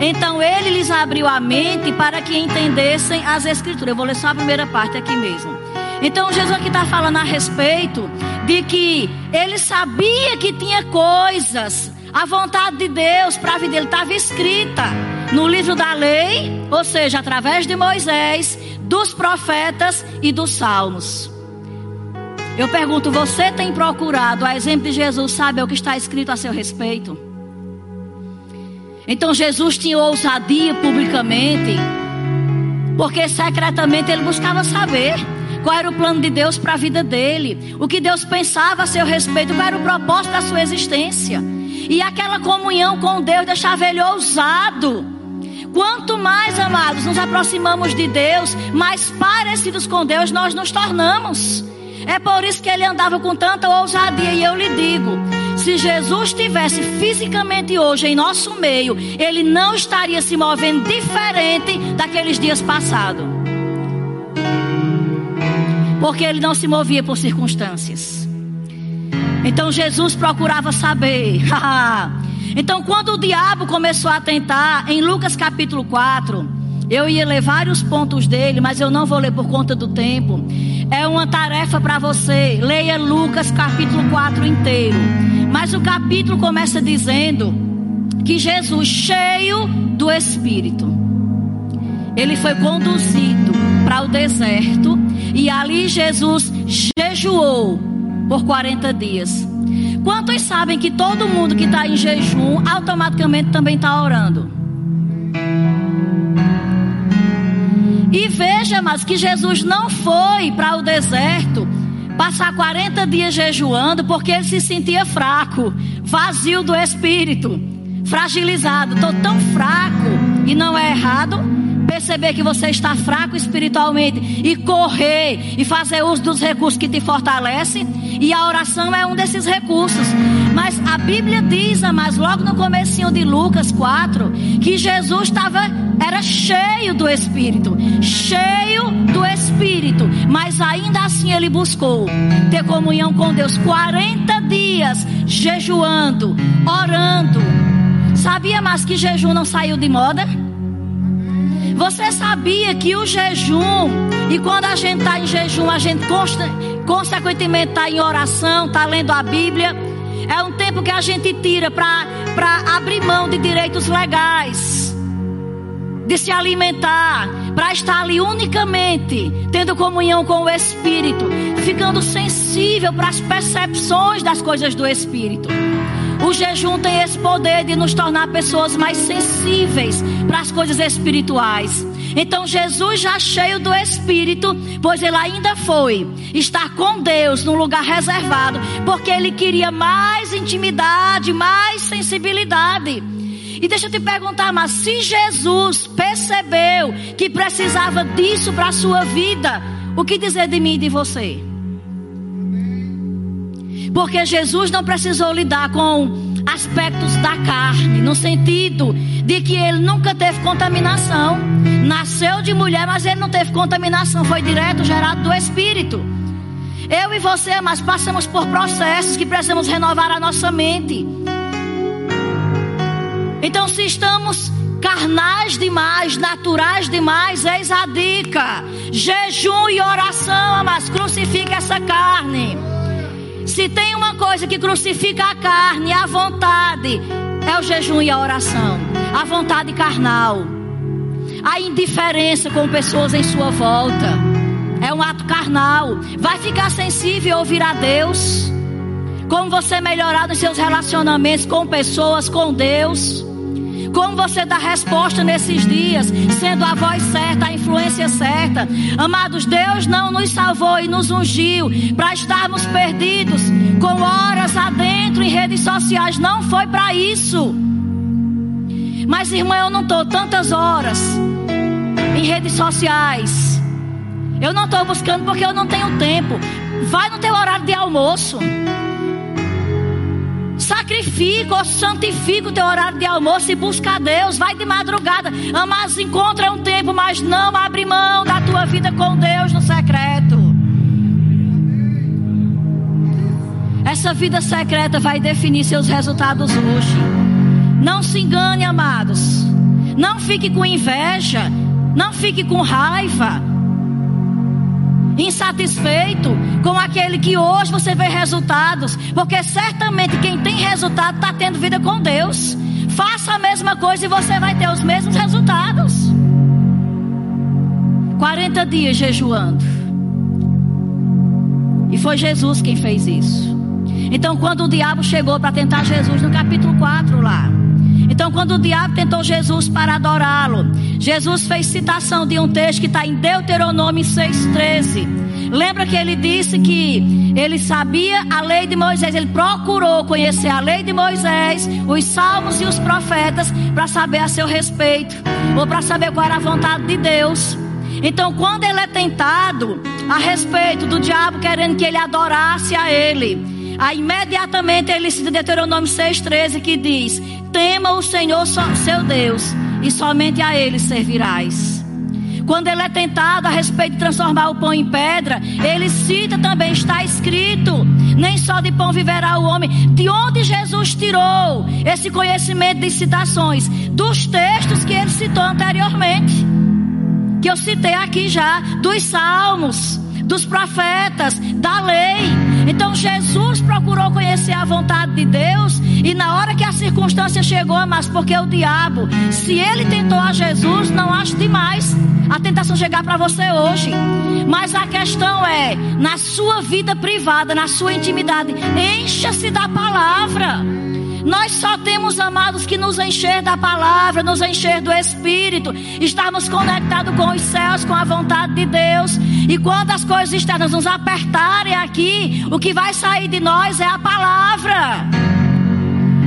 [0.00, 3.90] Então ele lhes abriu a mente para que entendessem as escrituras.
[3.90, 5.61] Eu vou ler só a primeira parte aqui mesmo.
[6.02, 8.10] Então Jesus aqui está falando a respeito
[8.44, 13.86] de que ele sabia que tinha coisas, a vontade de Deus para a vida dele
[13.86, 14.82] estava escrita
[15.32, 21.30] no livro da lei, ou seja, através de Moisés, dos profetas e dos salmos.
[22.58, 26.36] Eu pergunto, você tem procurado, a exemplo de Jesus, sabe o que está escrito a
[26.36, 27.16] seu respeito?
[29.06, 31.76] Então Jesus tinha ousadia publicamente,
[32.96, 35.14] porque secretamente ele buscava saber
[35.62, 38.86] qual era o plano de Deus para a vida dele, o que Deus pensava a
[38.86, 41.42] seu respeito, qual era o propósito da sua existência.
[41.88, 45.04] E aquela comunhão com Deus deixava ele ousado.
[45.72, 51.64] Quanto mais, amados, nos aproximamos de Deus, mais parecidos com Deus nós nos tornamos.
[52.06, 54.32] É por isso que ele andava com tanta ousadia.
[54.32, 55.12] E eu lhe digo:
[55.56, 62.38] se Jesus estivesse fisicamente hoje em nosso meio, ele não estaria se movendo diferente daqueles
[62.38, 63.41] dias passados.
[66.02, 68.28] Porque ele não se movia por circunstâncias.
[69.44, 71.40] Então Jesus procurava saber.
[72.56, 76.48] então, quando o diabo começou a tentar, em Lucas capítulo 4,
[76.90, 80.44] eu ia ler vários pontos dele, mas eu não vou ler por conta do tempo.
[80.90, 82.58] É uma tarefa para você.
[82.60, 84.98] Leia Lucas capítulo 4 inteiro.
[85.52, 87.54] Mas o capítulo começa dizendo
[88.24, 90.92] que Jesus, cheio do Espírito,
[92.16, 93.61] ele foi conduzido
[93.92, 94.98] para o deserto
[95.34, 97.78] e ali Jesus jejuou
[98.26, 99.46] por 40 dias.
[100.02, 104.50] Quantos sabem que todo mundo que está em jejum automaticamente também está orando?
[108.10, 111.68] E veja, mas que Jesus não foi para o deserto
[112.16, 115.70] passar 40 dias jejuando porque ele se sentia fraco,
[116.02, 117.60] vazio do espírito,
[118.06, 118.94] fragilizado.
[118.94, 120.08] Estou tão fraco
[120.46, 121.61] e não é errado
[121.92, 127.00] perceber que você está fraco espiritualmente e correr e fazer uso dos recursos que te
[127.00, 127.86] fortalecem.
[128.18, 130.06] E a oração é um desses recursos.
[130.54, 135.60] Mas a Bíblia diz, mas logo no comecinho de Lucas 4, que Jesus estava
[136.04, 142.06] era cheio do Espírito, cheio do Espírito, mas ainda assim ele buscou
[142.50, 146.34] ter comunhão com Deus 40 dias jejuando,
[146.66, 147.40] orando.
[148.16, 150.26] Sabia mais que jejum não saiu de moda?
[151.82, 153.90] Você sabia que o jejum,
[154.30, 156.48] e quando a gente está em jejum, a gente consta,
[156.86, 159.74] consequentemente está em oração, está lendo a Bíblia,
[160.28, 162.06] é um tempo que a gente tira para
[162.76, 164.94] abrir mão de direitos legais,
[166.06, 171.28] de se alimentar, para estar ali unicamente, tendo comunhão com o Espírito,
[171.64, 175.48] ficando sensível para as percepções das coisas do Espírito.
[176.24, 181.84] O jejum tem esse poder de nos tornar pessoas mais sensíveis para as coisas espirituais.
[182.16, 187.82] Então Jesus já cheio do Espírito, pois ele ainda foi estar com Deus num lugar
[187.82, 193.02] reservado, porque ele queria mais intimidade, mais sensibilidade.
[193.60, 199.04] E deixa eu te perguntar, mas se Jesus percebeu que precisava disso para a sua
[199.04, 199.62] vida,
[199.96, 201.51] o que dizer de mim e de você?
[203.92, 210.14] Porque Jesus não precisou lidar com aspectos da carne, no sentido de que ele nunca
[210.14, 211.38] teve contaminação.
[211.84, 216.02] Nasceu de mulher, mas ele não teve contaminação, foi direto gerado do Espírito.
[216.88, 221.06] Eu e você, mas passamos por processos que precisamos renovar a nossa mente.
[223.42, 231.54] Então, se estamos carnais demais, naturais demais, eis a dica: jejum e oração, mas crucifica
[231.54, 232.58] essa carne.
[233.46, 237.00] Se tem uma coisa que crucifica a carne, a vontade,
[237.46, 238.78] é o jejum e a oração.
[239.14, 240.42] A vontade carnal.
[241.42, 244.18] A indiferença com pessoas em sua volta.
[244.80, 245.96] É um ato carnal.
[246.18, 248.50] Vai ficar sensível a ouvir a Deus.
[249.28, 253.24] Como você melhorar nos seus relacionamentos com pessoas, com Deus.
[253.92, 258.68] Como você dá resposta nesses dias, sendo a voz certa, a influência certa.
[258.96, 263.42] Amados, Deus não nos salvou e nos ungiu para estarmos perdidos
[263.80, 266.18] com horas adentro em redes sociais.
[266.18, 267.54] Não foi para isso.
[269.06, 271.00] Mas, irmã, eu não estou tantas horas
[272.16, 273.60] em redes sociais.
[274.40, 276.34] Eu não estou buscando porque eu não tenho tempo.
[276.88, 278.38] Vai no teu horário de almoço.
[280.62, 284.38] Sacrifica ou santifica o teu horário de almoço e busca a Deus.
[284.38, 285.30] Vai de madrugada.
[285.68, 290.40] Mas encontra um tempo, mas não abre mão da tua vida com Deus no secreto.
[293.84, 296.96] Essa vida secreta vai definir seus resultados hoje.
[297.82, 299.44] Não se engane, amados.
[299.96, 301.50] Não fique com inveja.
[301.96, 303.51] Não fique com raiva
[305.52, 306.30] insatisfeito
[306.62, 311.78] com aquele que hoje você vê resultados, porque certamente quem tem resultado está tendo vida
[311.78, 312.56] com Deus.
[312.90, 316.12] Faça a mesma coisa e você vai ter os mesmos resultados.
[318.18, 319.64] 40 dias jejuando.
[321.90, 323.52] E foi Jesus quem fez isso.
[324.10, 327.50] Então, quando o diabo chegou para tentar Jesus no capítulo 4 lá.
[328.10, 332.86] Então, quando o diabo tentou Jesus para adorá-lo, Jesus fez citação de um texto que
[332.86, 335.21] está em Deuteronômio 6,13.
[335.52, 340.60] Lembra que ele disse que ele sabia a lei de Moisés, ele procurou conhecer a
[340.60, 345.14] lei de Moisés, os salmos e os profetas, para saber a seu respeito,
[345.54, 347.58] ou para saber qual era a vontade de Deus.
[348.02, 353.52] Então, quando ele é tentado a respeito do diabo querendo que ele adorasse a ele,
[353.78, 360.40] Aí imediatamente ele cita Deuteronômio 6,13 que diz: Tema o Senhor seu Deus, e somente
[360.40, 361.71] a ele servirás.
[362.52, 366.72] Quando ele é tentado a respeito de transformar o pão em pedra, ele cita também,
[366.72, 367.82] está escrito:
[368.14, 369.70] nem só de pão viverá o homem.
[369.94, 373.66] De onde Jesus tirou esse conhecimento de citações?
[373.68, 376.46] Dos textos que ele citou anteriormente,
[377.40, 382.41] que eu citei aqui já, dos salmos, dos profetas, da lei.
[382.66, 387.86] Então Jesus procurou conhecer a vontade de Deus e na hora que a circunstância chegou,
[387.86, 391.96] mas porque o diabo, se ele tentou a Jesus, não acho demais
[392.30, 393.90] a tentação chegar para você hoje.
[394.46, 400.81] Mas a questão é, na sua vida privada, na sua intimidade, encha-se da palavra.
[401.24, 407.14] Nós só temos amados que nos encher da palavra, nos encher do Espírito, estarmos conectados
[407.14, 409.18] com os céus, com a vontade de Deus.
[409.48, 413.86] E quando as coisas externas nos apertarem aqui, o que vai sair de nós é
[413.86, 415.06] a palavra.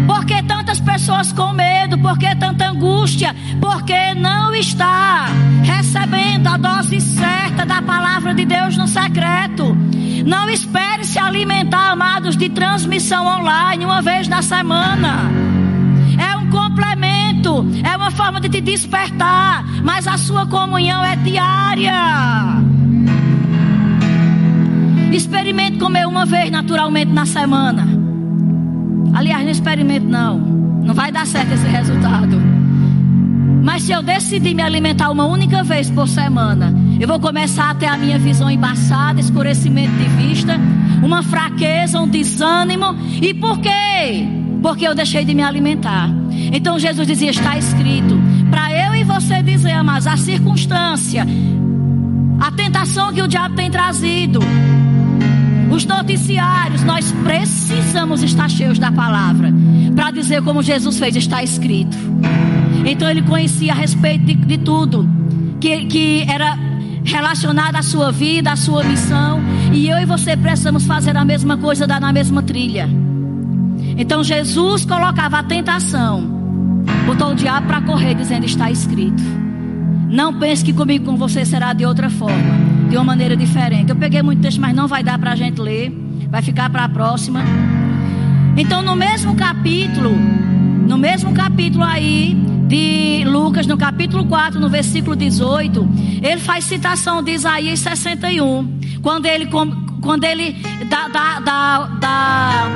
[0.08, 1.97] Por que tantas pessoas com medo?
[1.97, 3.36] Por que tanta angústia?
[3.60, 5.27] Porque não está
[5.63, 9.75] recebendo a dose certa da palavra de Deus no secreto.
[10.25, 10.94] Não espere
[11.25, 15.31] alimentar, amados, de transmissão online uma vez na semana.
[16.17, 21.93] É um complemento, é uma forma de te despertar, mas a sua comunhão é diária.
[25.11, 27.88] Experimente comer uma vez naturalmente na semana.
[29.13, 30.38] Aliás, não experimente não.
[30.38, 32.39] Não vai dar certo esse resultado.
[33.63, 37.75] Mas se eu decidir me alimentar uma única vez por semana, eu vou começar a
[37.75, 40.58] ter a minha visão embaçada, escurecimento de vista,
[41.03, 42.95] uma fraqueza, um desânimo.
[43.21, 44.25] E por quê?
[44.62, 46.10] Porque eu deixei de me alimentar.
[46.53, 48.17] Então Jesus dizia: está escrito.
[48.49, 51.25] Para eu e você dizer, mas a circunstância,
[52.39, 54.39] a tentação que o diabo tem trazido,
[55.69, 59.53] os noticiários, nós precisamos estar cheios da palavra
[59.95, 61.97] para dizer como Jesus fez, está escrito.
[62.86, 65.10] Então ele conhecia a respeito de, de tudo
[65.60, 66.58] que, que era
[67.05, 69.39] relacionado à sua vida, à sua missão.
[69.71, 72.89] E eu e você precisamos fazer a mesma coisa, dar na mesma trilha.
[73.97, 76.21] Então Jesus colocava a tentação,
[77.05, 79.23] botou o diabo para correr, dizendo: Está escrito.
[80.09, 83.89] Não pense que comigo com você será de outra forma, de uma maneira diferente.
[83.89, 85.91] Eu peguei muito texto, mas não vai dar para a gente ler,
[86.29, 87.41] vai ficar para a próxima.
[88.57, 90.11] Então, no mesmo capítulo,
[90.87, 95.88] no mesmo capítulo aí de Lucas, no capítulo 4, no versículo 18,
[96.23, 99.47] ele faz citação de Isaías 61, quando ele,
[100.01, 100.54] quando ele
[100.89, 102.67] dá, dá, dá, dá,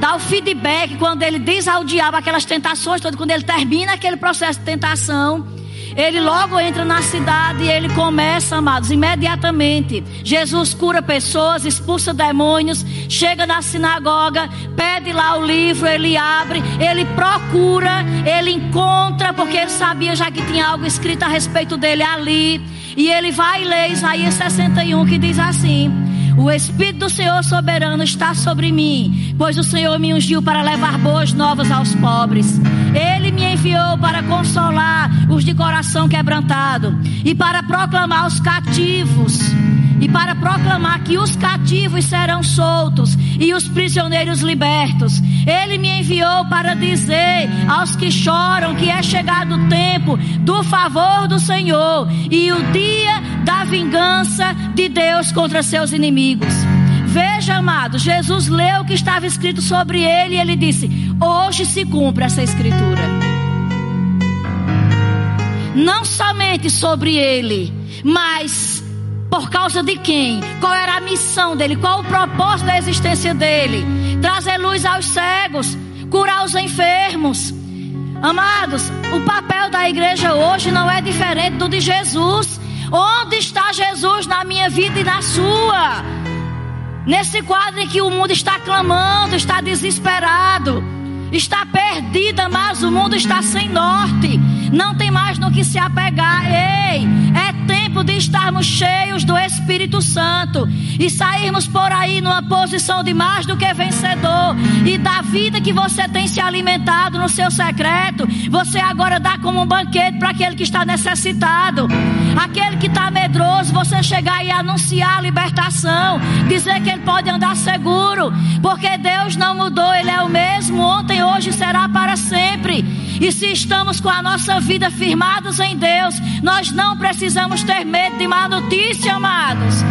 [0.00, 4.16] dá o feedback, quando ele diz ao diabo aquelas tentações todas, quando ele termina aquele
[4.16, 5.53] processo de tentação,
[5.96, 10.02] ele logo entra na cidade e ele começa, amados, imediatamente.
[10.24, 17.04] Jesus cura pessoas, expulsa demônios, chega na sinagoga, pede lá o livro, ele abre, ele
[17.06, 22.60] procura, ele encontra, porque ele sabia já que tinha algo escrito a respeito dele ali.
[22.96, 25.92] E ele vai ler Isaías 61 que diz assim:
[26.36, 30.98] o Espírito do Senhor soberano está sobre mim, pois o Senhor me ungiu para levar
[30.98, 32.60] boas novas aos pobres.
[32.94, 39.38] Ele me enviou para consolar os de coração quebrantado e para proclamar os cativos
[40.00, 45.22] e para proclamar que os cativos serão soltos e os prisioneiros libertos.
[45.46, 51.26] Ele me enviou para dizer aos que choram que é chegado o tempo do favor
[51.28, 56.52] do Senhor e o dia da vingança de Deus contra seus inimigos.
[57.06, 61.84] Veja, amado, Jesus leu o que estava escrito sobre ele e ele disse: Hoje se
[61.84, 63.02] cumpre essa escritura.
[65.74, 68.82] Não somente sobre ele, mas
[69.30, 70.40] por causa de quem?
[70.60, 71.76] Qual era a missão dele?
[71.76, 73.84] Qual o propósito da existência dele?
[74.20, 75.76] Trazer luz aos cegos,
[76.10, 77.52] curar os enfermos.
[78.22, 82.60] Amados, o papel da igreja hoje não é diferente do de Jesus.
[82.96, 86.04] Onde está Jesus na minha vida e na sua?
[87.04, 90.80] Nesse quadro em que o mundo está clamando, está desesperado,
[91.32, 94.38] está perdida, mas o mundo está sem norte.
[94.72, 96.46] Não tem mais no que se apegar.
[96.46, 97.04] Ei,
[97.36, 100.66] é tempo de estarmos cheios do Espírito Santo
[100.98, 104.56] e sairmos por aí numa posição de mais do que vencedor.
[104.86, 109.62] E da vida que você tem se alimentado no seu secreto, você agora dá como
[109.62, 111.86] um banquete para aquele que está necessitado.
[112.36, 117.54] Aquele que está medroso, você chegar e anunciar a libertação, dizer que ele pode andar
[117.54, 122.84] seguro, porque Deus não mudou, Ele é o mesmo ontem, hoje será para sempre.
[123.20, 128.16] E se estamos com a nossa vida firmados em Deus, nós não precisamos ter medo
[128.18, 129.82] de má notícia, amados.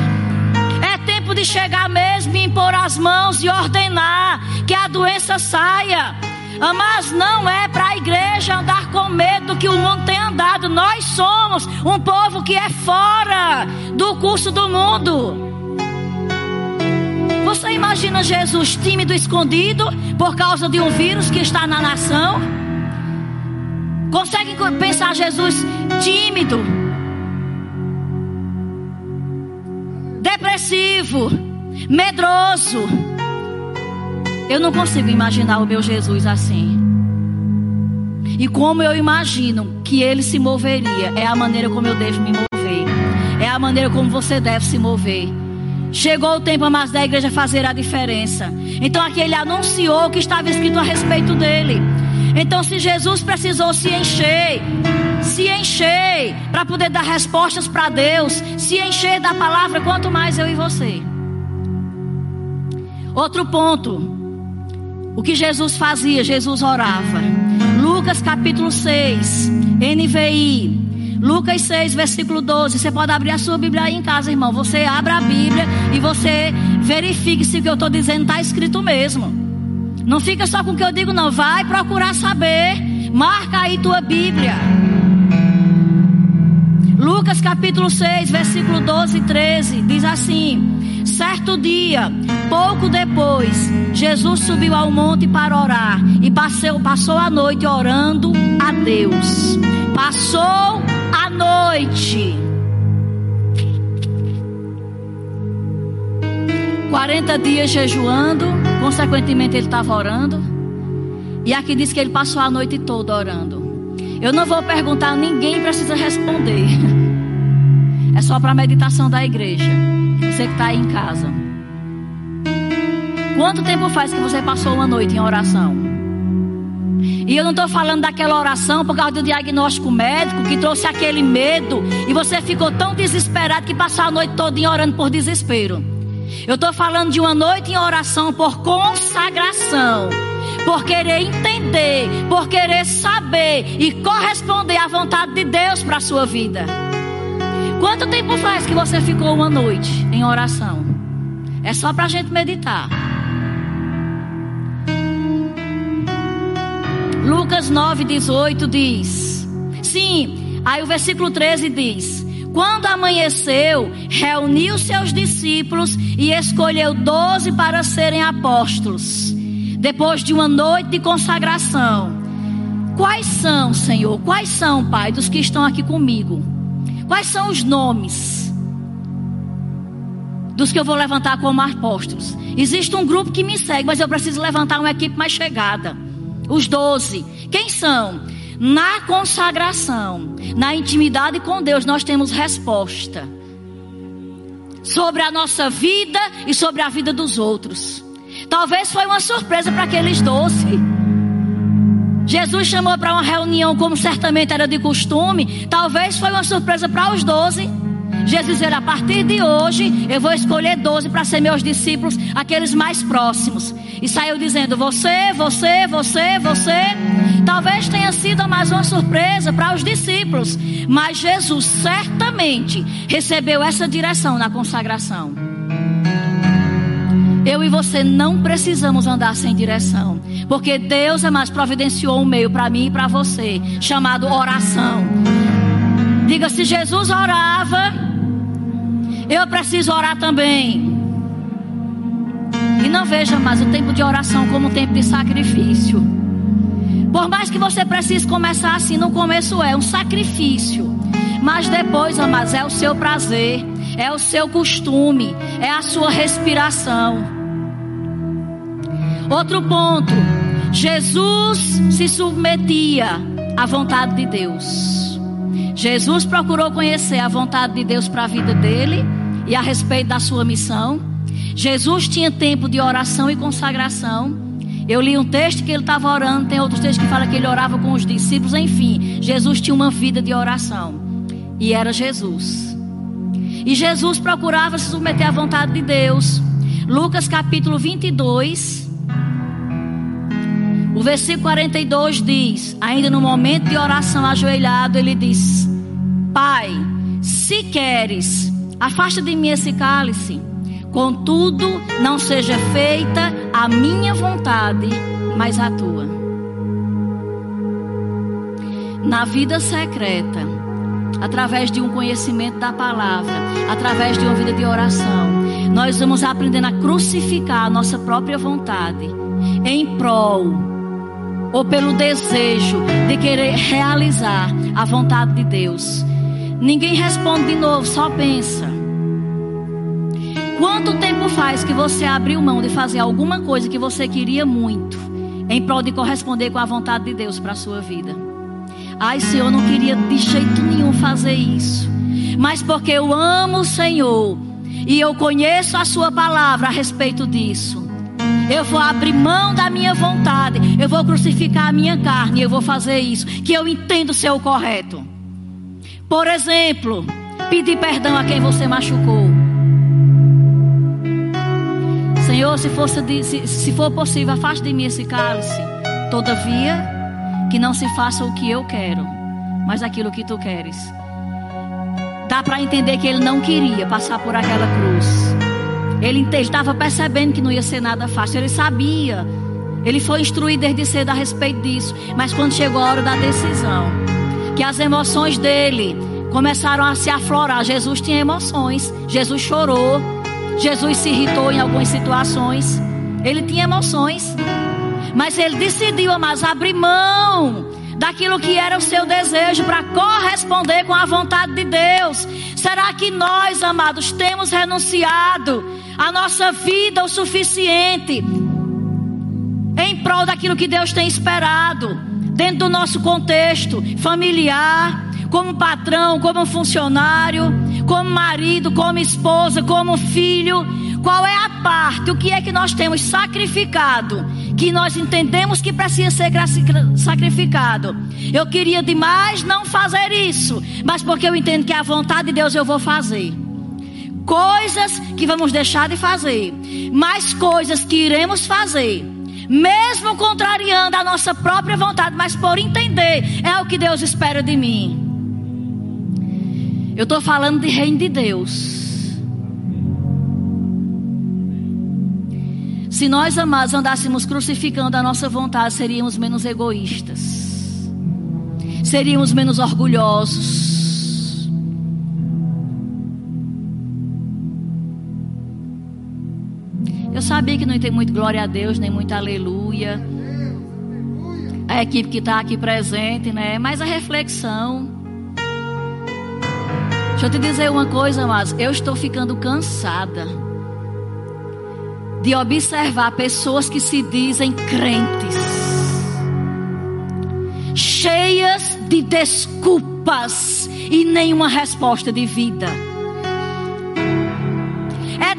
[0.81, 6.15] É tempo de chegar mesmo e impor as mãos e ordenar que a doença saia.
[6.75, 10.69] Mas não é para a igreja andar com medo que o mundo tem andado.
[10.69, 15.53] Nós somos um povo que é fora do curso do mundo.
[17.43, 19.85] Você imagina Jesus tímido, escondido
[20.17, 22.41] por causa de um vírus que está na nação?
[24.11, 25.55] Consegue pensar Jesus
[26.03, 26.59] tímido,
[30.53, 31.31] depressivo,
[31.89, 32.87] medroso?
[34.47, 36.79] Eu não consigo imaginar o meu Jesus assim.
[38.37, 42.31] E como eu imagino que ele se moveria, é a maneira como eu devo me
[42.31, 42.85] mover.
[43.41, 45.27] É a maneira como você deve se mover.
[45.91, 48.53] Chegou o tempo mais da igreja fazer a diferença.
[48.79, 51.81] Então aqui ele anunciou o que estava escrito a respeito dele.
[52.35, 54.61] Então se Jesus precisou se encher,
[55.23, 60.47] se encher para poder dar respostas para Deus, se encher da palavra, quanto mais eu
[60.47, 61.01] e você.
[63.15, 64.11] Outro ponto.
[65.15, 66.23] O que Jesus fazia?
[66.23, 67.21] Jesus orava.
[67.79, 70.83] Lucas capítulo 6, NVI.
[71.21, 72.79] Lucas 6, versículo 12.
[72.79, 74.51] Você pode abrir a sua Bíblia aí em casa, irmão.
[74.51, 78.81] Você abre a Bíblia e você verifique se o que eu estou dizendo está escrito
[78.81, 79.31] mesmo.
[80.05, 81.31] Não fica só com o que eu digo, não.
[81.31, 83.09] Vai procurar saber.
[83.13, 84.55] Marca aí tua Bíblia.
[87.03, 89.81] Lucas capítulo 6, versículo 12 e 13.
[89.81, 91.03] Diz assim.
[91.05, 92.09] Certo dia,
[92.49, 98.71] pouco depois, Jesus subiu ao monte para orar e passou, passou a noite orando a
[98.71, 99.59] Deus.
[99.93, 102.37] Passou a noite.
[106.89, 108.45] 40 dias jejuando,
[108.79, 110.41] consequentemente ele estava orando.
[111.45, 113.62] E aqui diz que ele passou a noite toda orando.
[114.23, 116.69] Eu não vou perguntar, ninguém precisa responder.
[118.15, 119.69] É só para a meditação da igreja.
[120.19, 121.29] Você que está aí em casa.
[123.35, 125.75] Quanto tempo faz que você passou uma noite em oração?
[127.01, 131.21] E eu não estou falando daquela oração por causa do diagnóstico médico que trouxe aquele
[131.21, 135.83] medo e você ficou tão desesperado que passou a noite toda orando por desespero.
[136.47, 140.09] Eu estou falando de uma noite em oração por consagração,
[140.63, 142.82] por querer entender, por querer
[143.61, 146.65] e corresponder à vontade de Deus para a sua vida.
[147.79, 150.85] Quanto tempo faz que você ficou uma noite em oração?
[151.63, 152.89] É só para a gente meditar.
[157.25, 159.47] Lucas 9, 18 diz:
[159.81, 167.83] Sim, aí o versículo 13 diz: Quando amanheceu, reuniu seus discípulos e escolheu doze para
[167.83, 169.33] serem apóstolos,
[169.77, 172.22] depois de uma noite de consagração.
[172.95, 174.19] Quais são, Senhor?
[174.19, 176.43] Quais são, Pai, dos que estão aqui comigo?
[177.07, 178.53] Quais são os nomes
[180.55, 182.37] dos que eu vou levantar como apóstolos?
[182.55, 185.97] Existe um grupo que me segue, mas eu preciso levantar uma equipe mais chegada.
[186.47, 187.25] Os doze.
[187.51, 188.21] Quem são?
[188.59, 193.27] Na consagração, na intimidade com Deus, nós temos resposta
[194.83, 198.03] sobre a nossa vida e sobre a vida dos outros.
[198.49, 201.02] Talvez foi uma surpresa para aqueles doze.
[202.25, 205.67] Jesus chamou para uma reunião, como certamente era de costume.
[205.69, 207.69] Talvez foi uma surpresa para os doze.
[208.25, 212.73] Jesus disse: a partir de hoje, eu vou escolher doze para ser meus discípulos, aqueles
[212.73, 213.73] mais próximos.
[214.01, 216.81] E saiu dizendo: Você, você, você, você.
[217.45, 220.57] Talvez tenha sido mais uma surpresa para os discípulos.
[220.87, 225.52] Mas Jesus certamente recebeu essa direção na consagração.
[227.45, 232.49] Eu e você não precisamos andar sem direção, porque Deus é mais providenciou um meio
[232.49, 235.03] para mim e para você, chamado oração.
[236.27, 237.93] Diga se Jesus orava,
[239.29, 240.93] eu preciso orar também.
[242.83, 246.01] E não veja mais o tempo de oração como um tempo de sacrifício.
[247.11, 250.97] Por mais que você precise começar assim, no começo é um sacrifício.
[251.41, 253.65] Mas depois, amados, é o seu prazer,
[253.97, 257.23] é o seu costume, é a sua respiração.
[259.29, 260.13] Outro ponto:
[260.71, 263.21] Jesus se submetia
[263.57, 265.19] à vontade de Deus.
[265.75, 269.03] Jesus procurou conhecer a vontade de Deus para a vida dele
[269.47, 270.99] e a respeito da sua missão.
[271.55, 274.41] Jesus tinha tempo de oração e consagração.
[274.87, 277.47] Eu li um texto que ele estava orando, tem outros textos que falam que ele
[277.47, 279.19] orava com os discípulos, enfim.
[279.21, 280.99] Jesus tinha uma vida de oração.
[281.59, 282.72] E era Jesus.
[283.65, 286.41] E Jesus procurava se submeter à vontade de Deus.
[286.87, 288.83] Lucas capítulo 22,
[290.95, 295.67] o versículo 42 diz: ainda no momento de oração ajoelhado, ele diz:
[296.33, 296.69] Pai,
[297.21, 300.41] se queres, afasta de mim esse cálice.
[300.91, 304.87] Contudo, não seja feita a minha vontade,
[305.35, 306.05] mas a tua.
[309.03, 310.47] Na vida secreta,
[311.21, 313.33] através de um conhecimento da palavra,
[313.69, 315.27] através de uma vida de oração,
[315.73, 319.09] nós vamos aprendendo a crucificar a nossa própria vontade
[319.65, 320.53] em prol
[321.51, 326.03] ou pelo desejo de querer realizar a vontade de Deus.
[326.59, 328.67] Ninguém responde de novo, só pensa.
[330.57, 334.97] Quanto tempo faz que você abriu mão de fazer alguma coisa que você queria muito,
[335.49, 338.32] em prol de corresponder com a vontade de Deus para a sua vida?
[338.99, 341.89] Ai, Senhor, não queria de jeito nenhum fazer isso,
[342.37, 344.37] mas porque eu amo o Senhor
[344.87, 347.83] e eu conheço a Sua palavra a respeito disso.
[348.49, 350.59] Eu vou abrir mão da minha vontade.
[350.79, 352.41] Eu vou crucificar a minha carne.
[352.41, 353.25] Eu vou fazer isso.
[353.25, 355.05] Que eu entendo ser o correto.
[356.09, 357.05] Por exemplo,
[357.49, 359.29] pedir perdão a quem você machucou.
[362.25, 365.61] Senhor, se, fosse, se, se for possível, afaste de mim esse cálice.
[366.11, 366.92] Todavia,
[367.49, 369.05] que não se faça o que eu quero,
[369.65, 370.93] mas aquilo que tu queres.
[372.27, 375.35] Dá para entender que ele não queria passar por aquela cruz.
[376.01, 378.39] Ele estava percebendo que não ia ser nada fácil.
[378.39, 379.25] Ele sabia.
[379.85, 381.95] Ele foi instruído desde cedo a respeito disso.
[382.17, 383.85] Mas quando chegou a hora da decisão,
[384.55, 385.95] que as emoções dele
[386.31, 387.63] começaram a se aflorar.
[387.63, 388.93] Jesus tinha emoções.
[389.07, 390.01] Jesus chorou.
[390.57, 392.81] Jesus se irritou em algumas situações.
[393.23, 394.35] Ele tinha emoções.
[395.13, 400.93] Mas ele decidiu, mas abrir mão daquilo que era o seu desejo para corresponder com
[400.93, 402.27] a vontade de Deus.
[402.55, 405.63] Será que nós, amados, temos renunciado
[405.97, 408.23] a nossa vida o suficiente
[409.77, 411.95] em prol daquilo que Deus tem esperado,
[412.35, 417.51] dentro do nosso contexto familiar, como patrão, como funcionário,
[417.85, 420.65] como marido, como esposa, como filho.
[421.01, 424.25] Qual é a parte, o que é que nós temos sacrificado,
[424.57, 426.31] que nós entendemos que precisa ser
[426.95, 427.95] sacrificado?
[428.33, 432.33] Eu queria demais não fazer isso, mas porque eu entendo que é a vontade de
[432.33, 433.33] Deus eu vou fazer
[434.25, 436.53] coisas que vamos deixar de fazer,
[436.91, 439.03] mas coisas que iremos fazer,
[439.49, 444.55] mesmo contrariando a nossa própria vontade, mas por entender, é o que Deus espera de
[444.55, 445.02] mim.
[446.95, 448.83] Eu estou falando de reino de Deus.
[452.89, 457.89] Se nós, amados, andássemos crucificando a nossa vontade, seríamos menos egoístas,
[458.83, 461.49] seríamos menos orgulhosos.
[467.11, 469.99] Eu sabia que não tem muito glória a Deus, nem muito aleluia.
[471.67, 473.57] A equipe que está aqui presente, né?
[473.57, 474.92] Mas a reflexão.
[477.23, 480.27] Deixa eu te dizer uma coisa, mas eu estou ficando cansada
[482.21, 485.33] de observar pessoas que se dizem crentes,
[487.73, 492.67] cheias de desculpas e nenhuma resposta de vida.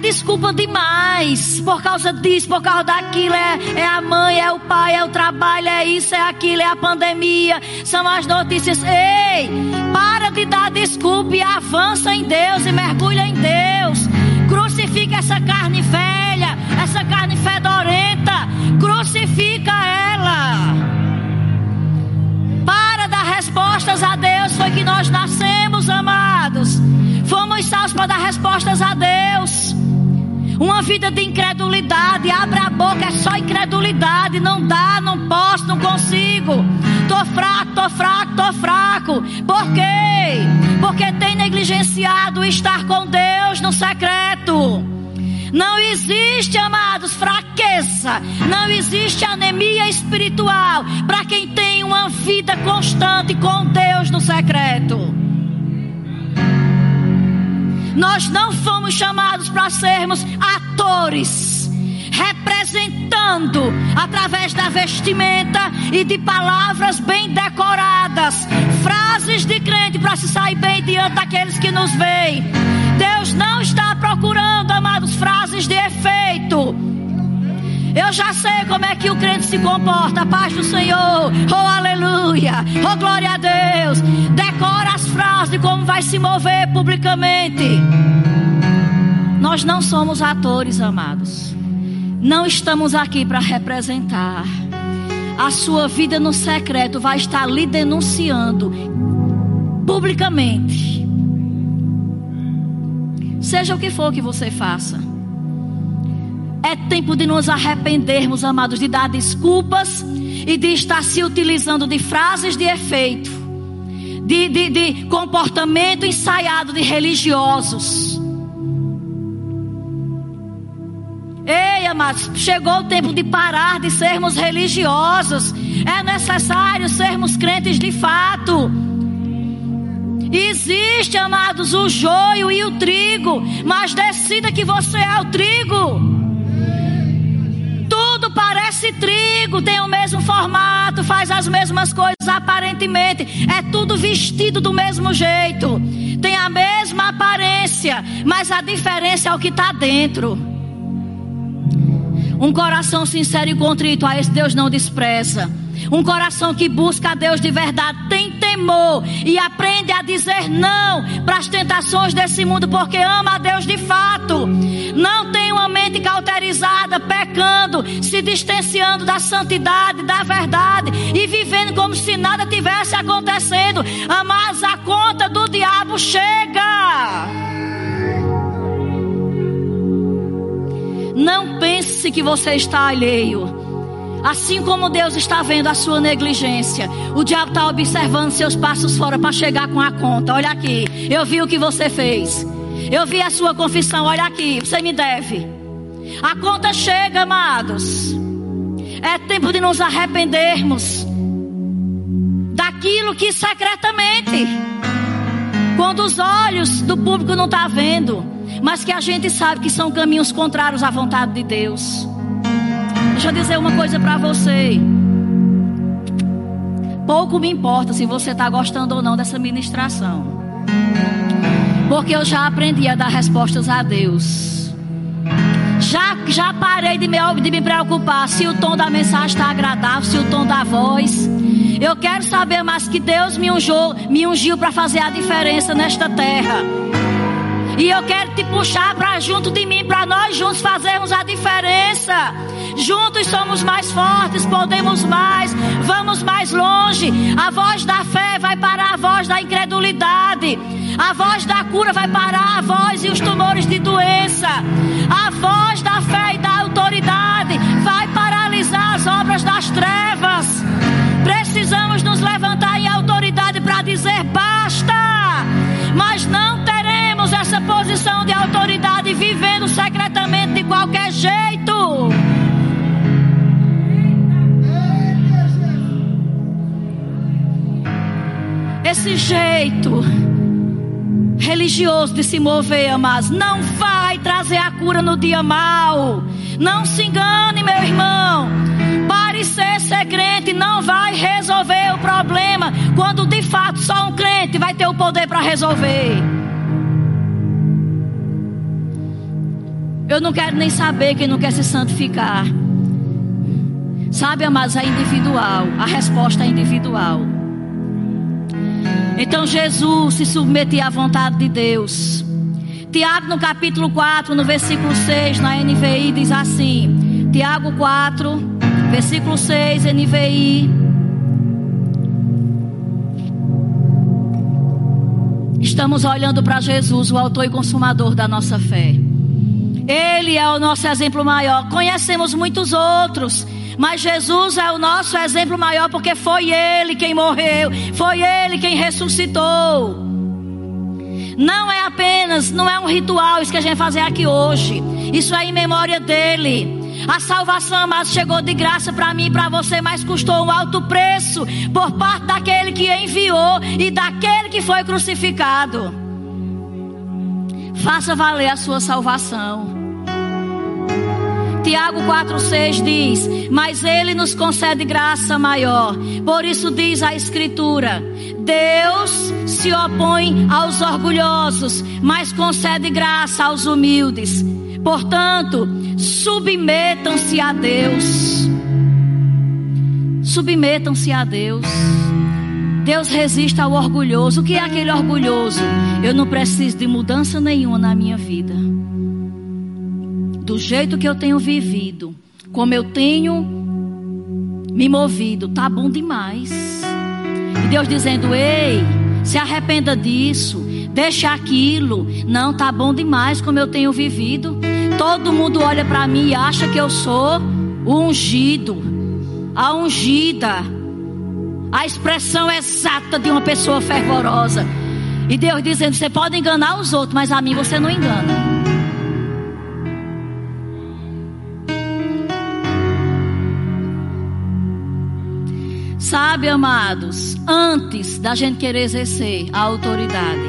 [0.04, 3.34] Desculpa demais por causa disso, por causa daquilo.
[3.34, 6.66] É, é a mãe, é o pai, é o trabalho, é isso, é aquilo, é
[6.66, 7.58] a pandemia.
[7.86, 8.82] São as notícias.
[8.84, 9.48] Ei,
[9.94, 14.06] para de dar desculpa e avança em Deus e mergulha em Deus.
[14.46, 18.46] Crucifica essa carne velha, essa carne fedorenta.
[18.78, 20.74] Crucifica ela.
[22.66, 24.52] Para dar respostas a Deus.
[24.52, 26.78] Foi que nós nascemos, amados.
[27.24, 29.63] Fomos salvos para dar respostas a Deus.
[30.58, 32.30] Uma vida de incredulidade.
[32.30, 34.40] Abra a boca, é só incredulidade.
[34.40, 36.64] Não dá, não posso, não consigo.
[37.08, 39.22] Tô fraco, tô fraco, tô fraco.
[39.46, 40.42] Por quê?
[40.80, 44.94] Porque tem negligenciado estar com Deus no secreto.
[45.52, 48.20] Não existe, amados, fraqueza.
[48.48, 55.23] Não existe anemia espiritual para quem tem uma vida constante com Deus no secreto.
[57.96, 61.70] Nós não fomos chamados para sermos atores,
[62.10, 68.46] representando através da vestimenta e de palavras bem decoradas,
[68.82, 72.44] frases de crente para se sair bem diante daqueles que nos veem.
[72.98, 76.74] Deus não está procurando, amados, frases de efeito.
[77.94, 80.26] Eu já sei como é que o crente se comporta.
[80.26, 81.32] Paz do Senhor.
[81.50, 82.64] Oh, aleluia.
[82.90, 84.00] Oh, glória a Deus.
[84.00, 87.80] Decora as frases como vai se mover publicamente.
[89.40, 91.54] Nós não somos atores, amados.
[92.20, 94.44] Não estamos aqui para representar.
[95.38, 98.72] A sua vida no secreto vai estar lhe denunciando
[99.86, 101.06] publicamente.
[103.40, 105.03] Seja o que for que você faça.
[106.64, 111.98] É tempo de nos arrependermos, amados, de dar desculpas e de estar se utilizando de
[111.98, 113.30] frases de efeito,
[114.24, 118.18] de, de, de comportamento ensaiado de religiosos.
[121.46, 125.52] Ei, amados, chegou o tempo de parar de sermos religiosos.
[125.84, 128.70] É necessário sermos crentes de fato.
[130.32, 136.13] Existe, amados, o joio e o trigo, mas decida que você é o trigo
[138.34, 144.72] parece trigo, tem o mesmo formato, faz as mesmas coisas aparentemente, é tudo vestido do
[144.72, 145.80] mesmo jeito,
[146.20, 150.36] tem a mesma aparência, mas a diferença é o que está dentro.
[152.40, 155.50] Um coração sincero e contrito, a esse Deus não despreza.
[155.90, 161.24] Um coração que busca a Deus de verdade tem temor e aprende a dizer não
[161.24, 164.46] para as tentações desse mundo porque ama a Deus de fato.
[164.46, 171.94] Não tem uma mente cauterizada, pecando, se distanciando da santidade, da verdade e vivendo como
[171.94, 173.82] se nada tivesse acontecendo.
[174.24, 176.62] Mas a conta do diabo chega.
[181.16, 183.63] Não pense que você está alheio.
[184.24, 189.18] Assim como Deus está vendo a sua negligência, o diabo está observando seus passos fora
[189.18, 190.32] para chegar com a conta.
[190.32, 192.42] Olha aqui, eu vi o que você fez.
[192.90, 194.06] Eu vi a sua confissão.
[194.06, 195.46] Olha aqui, você me deve.
[196.22, 198.14] A conta chega, amados.
[199.02, 201.06] É tempo de nos arrependermos
[202.54, 204.46] daquilo que secretamente,
[205.76, 208.24] quando os olhos do público não estão tá vendo,
[208.62, 212.13] mas que a gente sabe que são caminhos contrários à vontade de Deus.
[213.14, 214.78] Deixa eu dizer uma coisa para você.
[217.06, 220.26] Pouco me importa se você está gostando ou não dessa ministração.
[221.88, 224.74] Porque eu já aprendi a dar respostas a Deus.
[225.80, 230.02] Já, já parei de me, de me preocupar se o tom da mensagem está agradável,
[230.02, 231.28] se o tom da voz.
[231.80, 236.08] Eu quero saber mais que Deus me ungiu, me ungiu para fazer a diferença nesta
[236.08, 236.62] terra.
[237.76, 242.32] E eu quero te puxar para junto de mim, para nós juntos fazermos a diferença.
[242.76, 245.54] Juntos somos mais fortes, podemos mais,
[245.84, 247.12] vamos mais longe.
[247.36, 250.58] A voz da fé vai parar a voz da incredulidade.
[250.98, 254.48] A voz da cura vai parar a voz e os tumores de doença.
[255.08, 260.64] A voz da fé e da autoridade vai paralisar as obras das trevas.
[261.22, 264.92] Precisamos nos levantar em autoridade para dizer basta.
[265.94, 271.53] Mas não teremos essa posição de autoridade vivendo secretamente de qualquer jeito.
[279.24, 280.04] Jeito
[281.38, 286.22] religioso de se mover, amados, não vai trazer a cura no dia mal.
[286.58, 288.48] Não se engane, meu irmão.
[289.08, 294.74] Parecer ser crente não vai resolver o problema quando de fato só um crente vai
[294.74, 296.22] ter o poder para resolver.
[300.06, 302.44] Eu não quero nem saber quem não quer se santificar.
[304.10, 305.66] Sabe, amados, é individual.
[305.78, 307.33] A resposta é individual.
[309.16, 312.24] Então Jesus se submetia à vontade de Deus.
[312.90, 318.58] Tiago, no capítulo 4, no versículo 6, na NVI, diz assim: Tiago 4,
[318.90, 320.70] versículo 6, NVI.
[325.60, 328.94] Estamos olhando para Jesus, o autor e consumador da nossa fé.
[329.88, 331.68] Ele é o nosso exemplo maior.
[331.68, 333.46] Conhecemos muitos outros,
[333.78, 338.76] mas Jesus é o nosso exemplo maior porque foi Ele quem morreu, foi Ele quem
[338.76, 340.04] ressuscitou.
[341.36, 344.82] Não é apenas, não é um ritual isso que a gente vai fazer aqui hoje.
[345.12, 346.84] Isso é em memória dele.
[347.08, 350.80] A salvação, amado, chegou de graça para mim e para você, mas custou um alto
[350.82, 355.92] preço por parte daquele que enviou e daquele que foi crucificado.
[357.82, 359.83] Faça valer a sua salvação.
[361.64, 365.96] Tiago 4,6 diz: Mas Ele nos concede graça maior.
[366.24, 368.02] Por isso diz a Escritura:
[368.38, 374.44] Deus se opõe aos orgulhosos, mas concede graça aos humildes.
[374.84, 378.46] Portanto, submetam-se a Deus.
[380.22, 381.66] Submetam-se a Deus.
[382.84, 384.42] Deus resiste ao orgulhoso.
[384.42, 385.62] O que é aquele orgulhoso?
[386.02, 388.54] Eu não preciso de mudança nenhuma na minha vida
[390.44, 392.14] do jeito que eu tenho vivido,
[392.52, 393.42] como eu tenho
[394.70, 396.50] me movido, tá bom demais.
[397.64, 398.82] E Deus dizendo: "Ei,
[399.24, 400.58] se arrependa disso,
[400.92, 402.06] deixa aquilo.
[402.26, 404.58] Não tá bom demais como eu tenho vivido.
[404.98, 407.40] Todo mundo olha para mim e acha que eu sou
[407.86, 408.76] o ungido,
[409.54, 410.56] a ungida,
[411.72, 414.66] a expressão exata de uma pessoa fervorosa.
[415.28, 418.53] E Deus dizendo: você pode enganar os outros, mas a mim você não engana.
[426.14, 430.42] Sabe, amados, antes da gente querer exercer a autoridade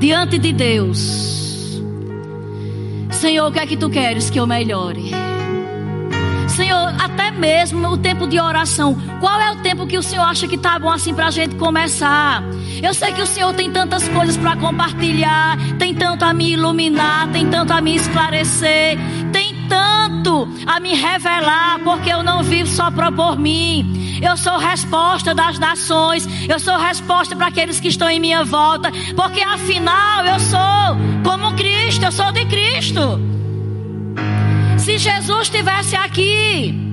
[0.00, 1.80] diante de Deus,
[3.12, 5.12] Senhor, o que é que tu queres que eu melhore?
[6.48, 8.96] Senhor, até mesmo o tempo de oração.
[9.20, 11.54] Qual é o tempo que o Senhor acha que tá bom assim para a gente
[11.54, 12.42] começar?
[12.82, 17.30] Eu sei que o Senhor tem tantas coisas para compartilhar, tem tanto a me iluminar,
[17.30, 18.98] tem tanto a me esclarecer,
[19.32, 24.20] tem tanto a me revelar, porque eu não vivo só por mim.
[24.22, 28.90] Eu sou resposta das nações, eu sou resposta para aqueles que estão em minha volta,
[29.16, 33.20] porque afinal eu sou como Cristo, eu sou de Cristo.
[34.78, 36.91] Se Jesus estivesse aqui,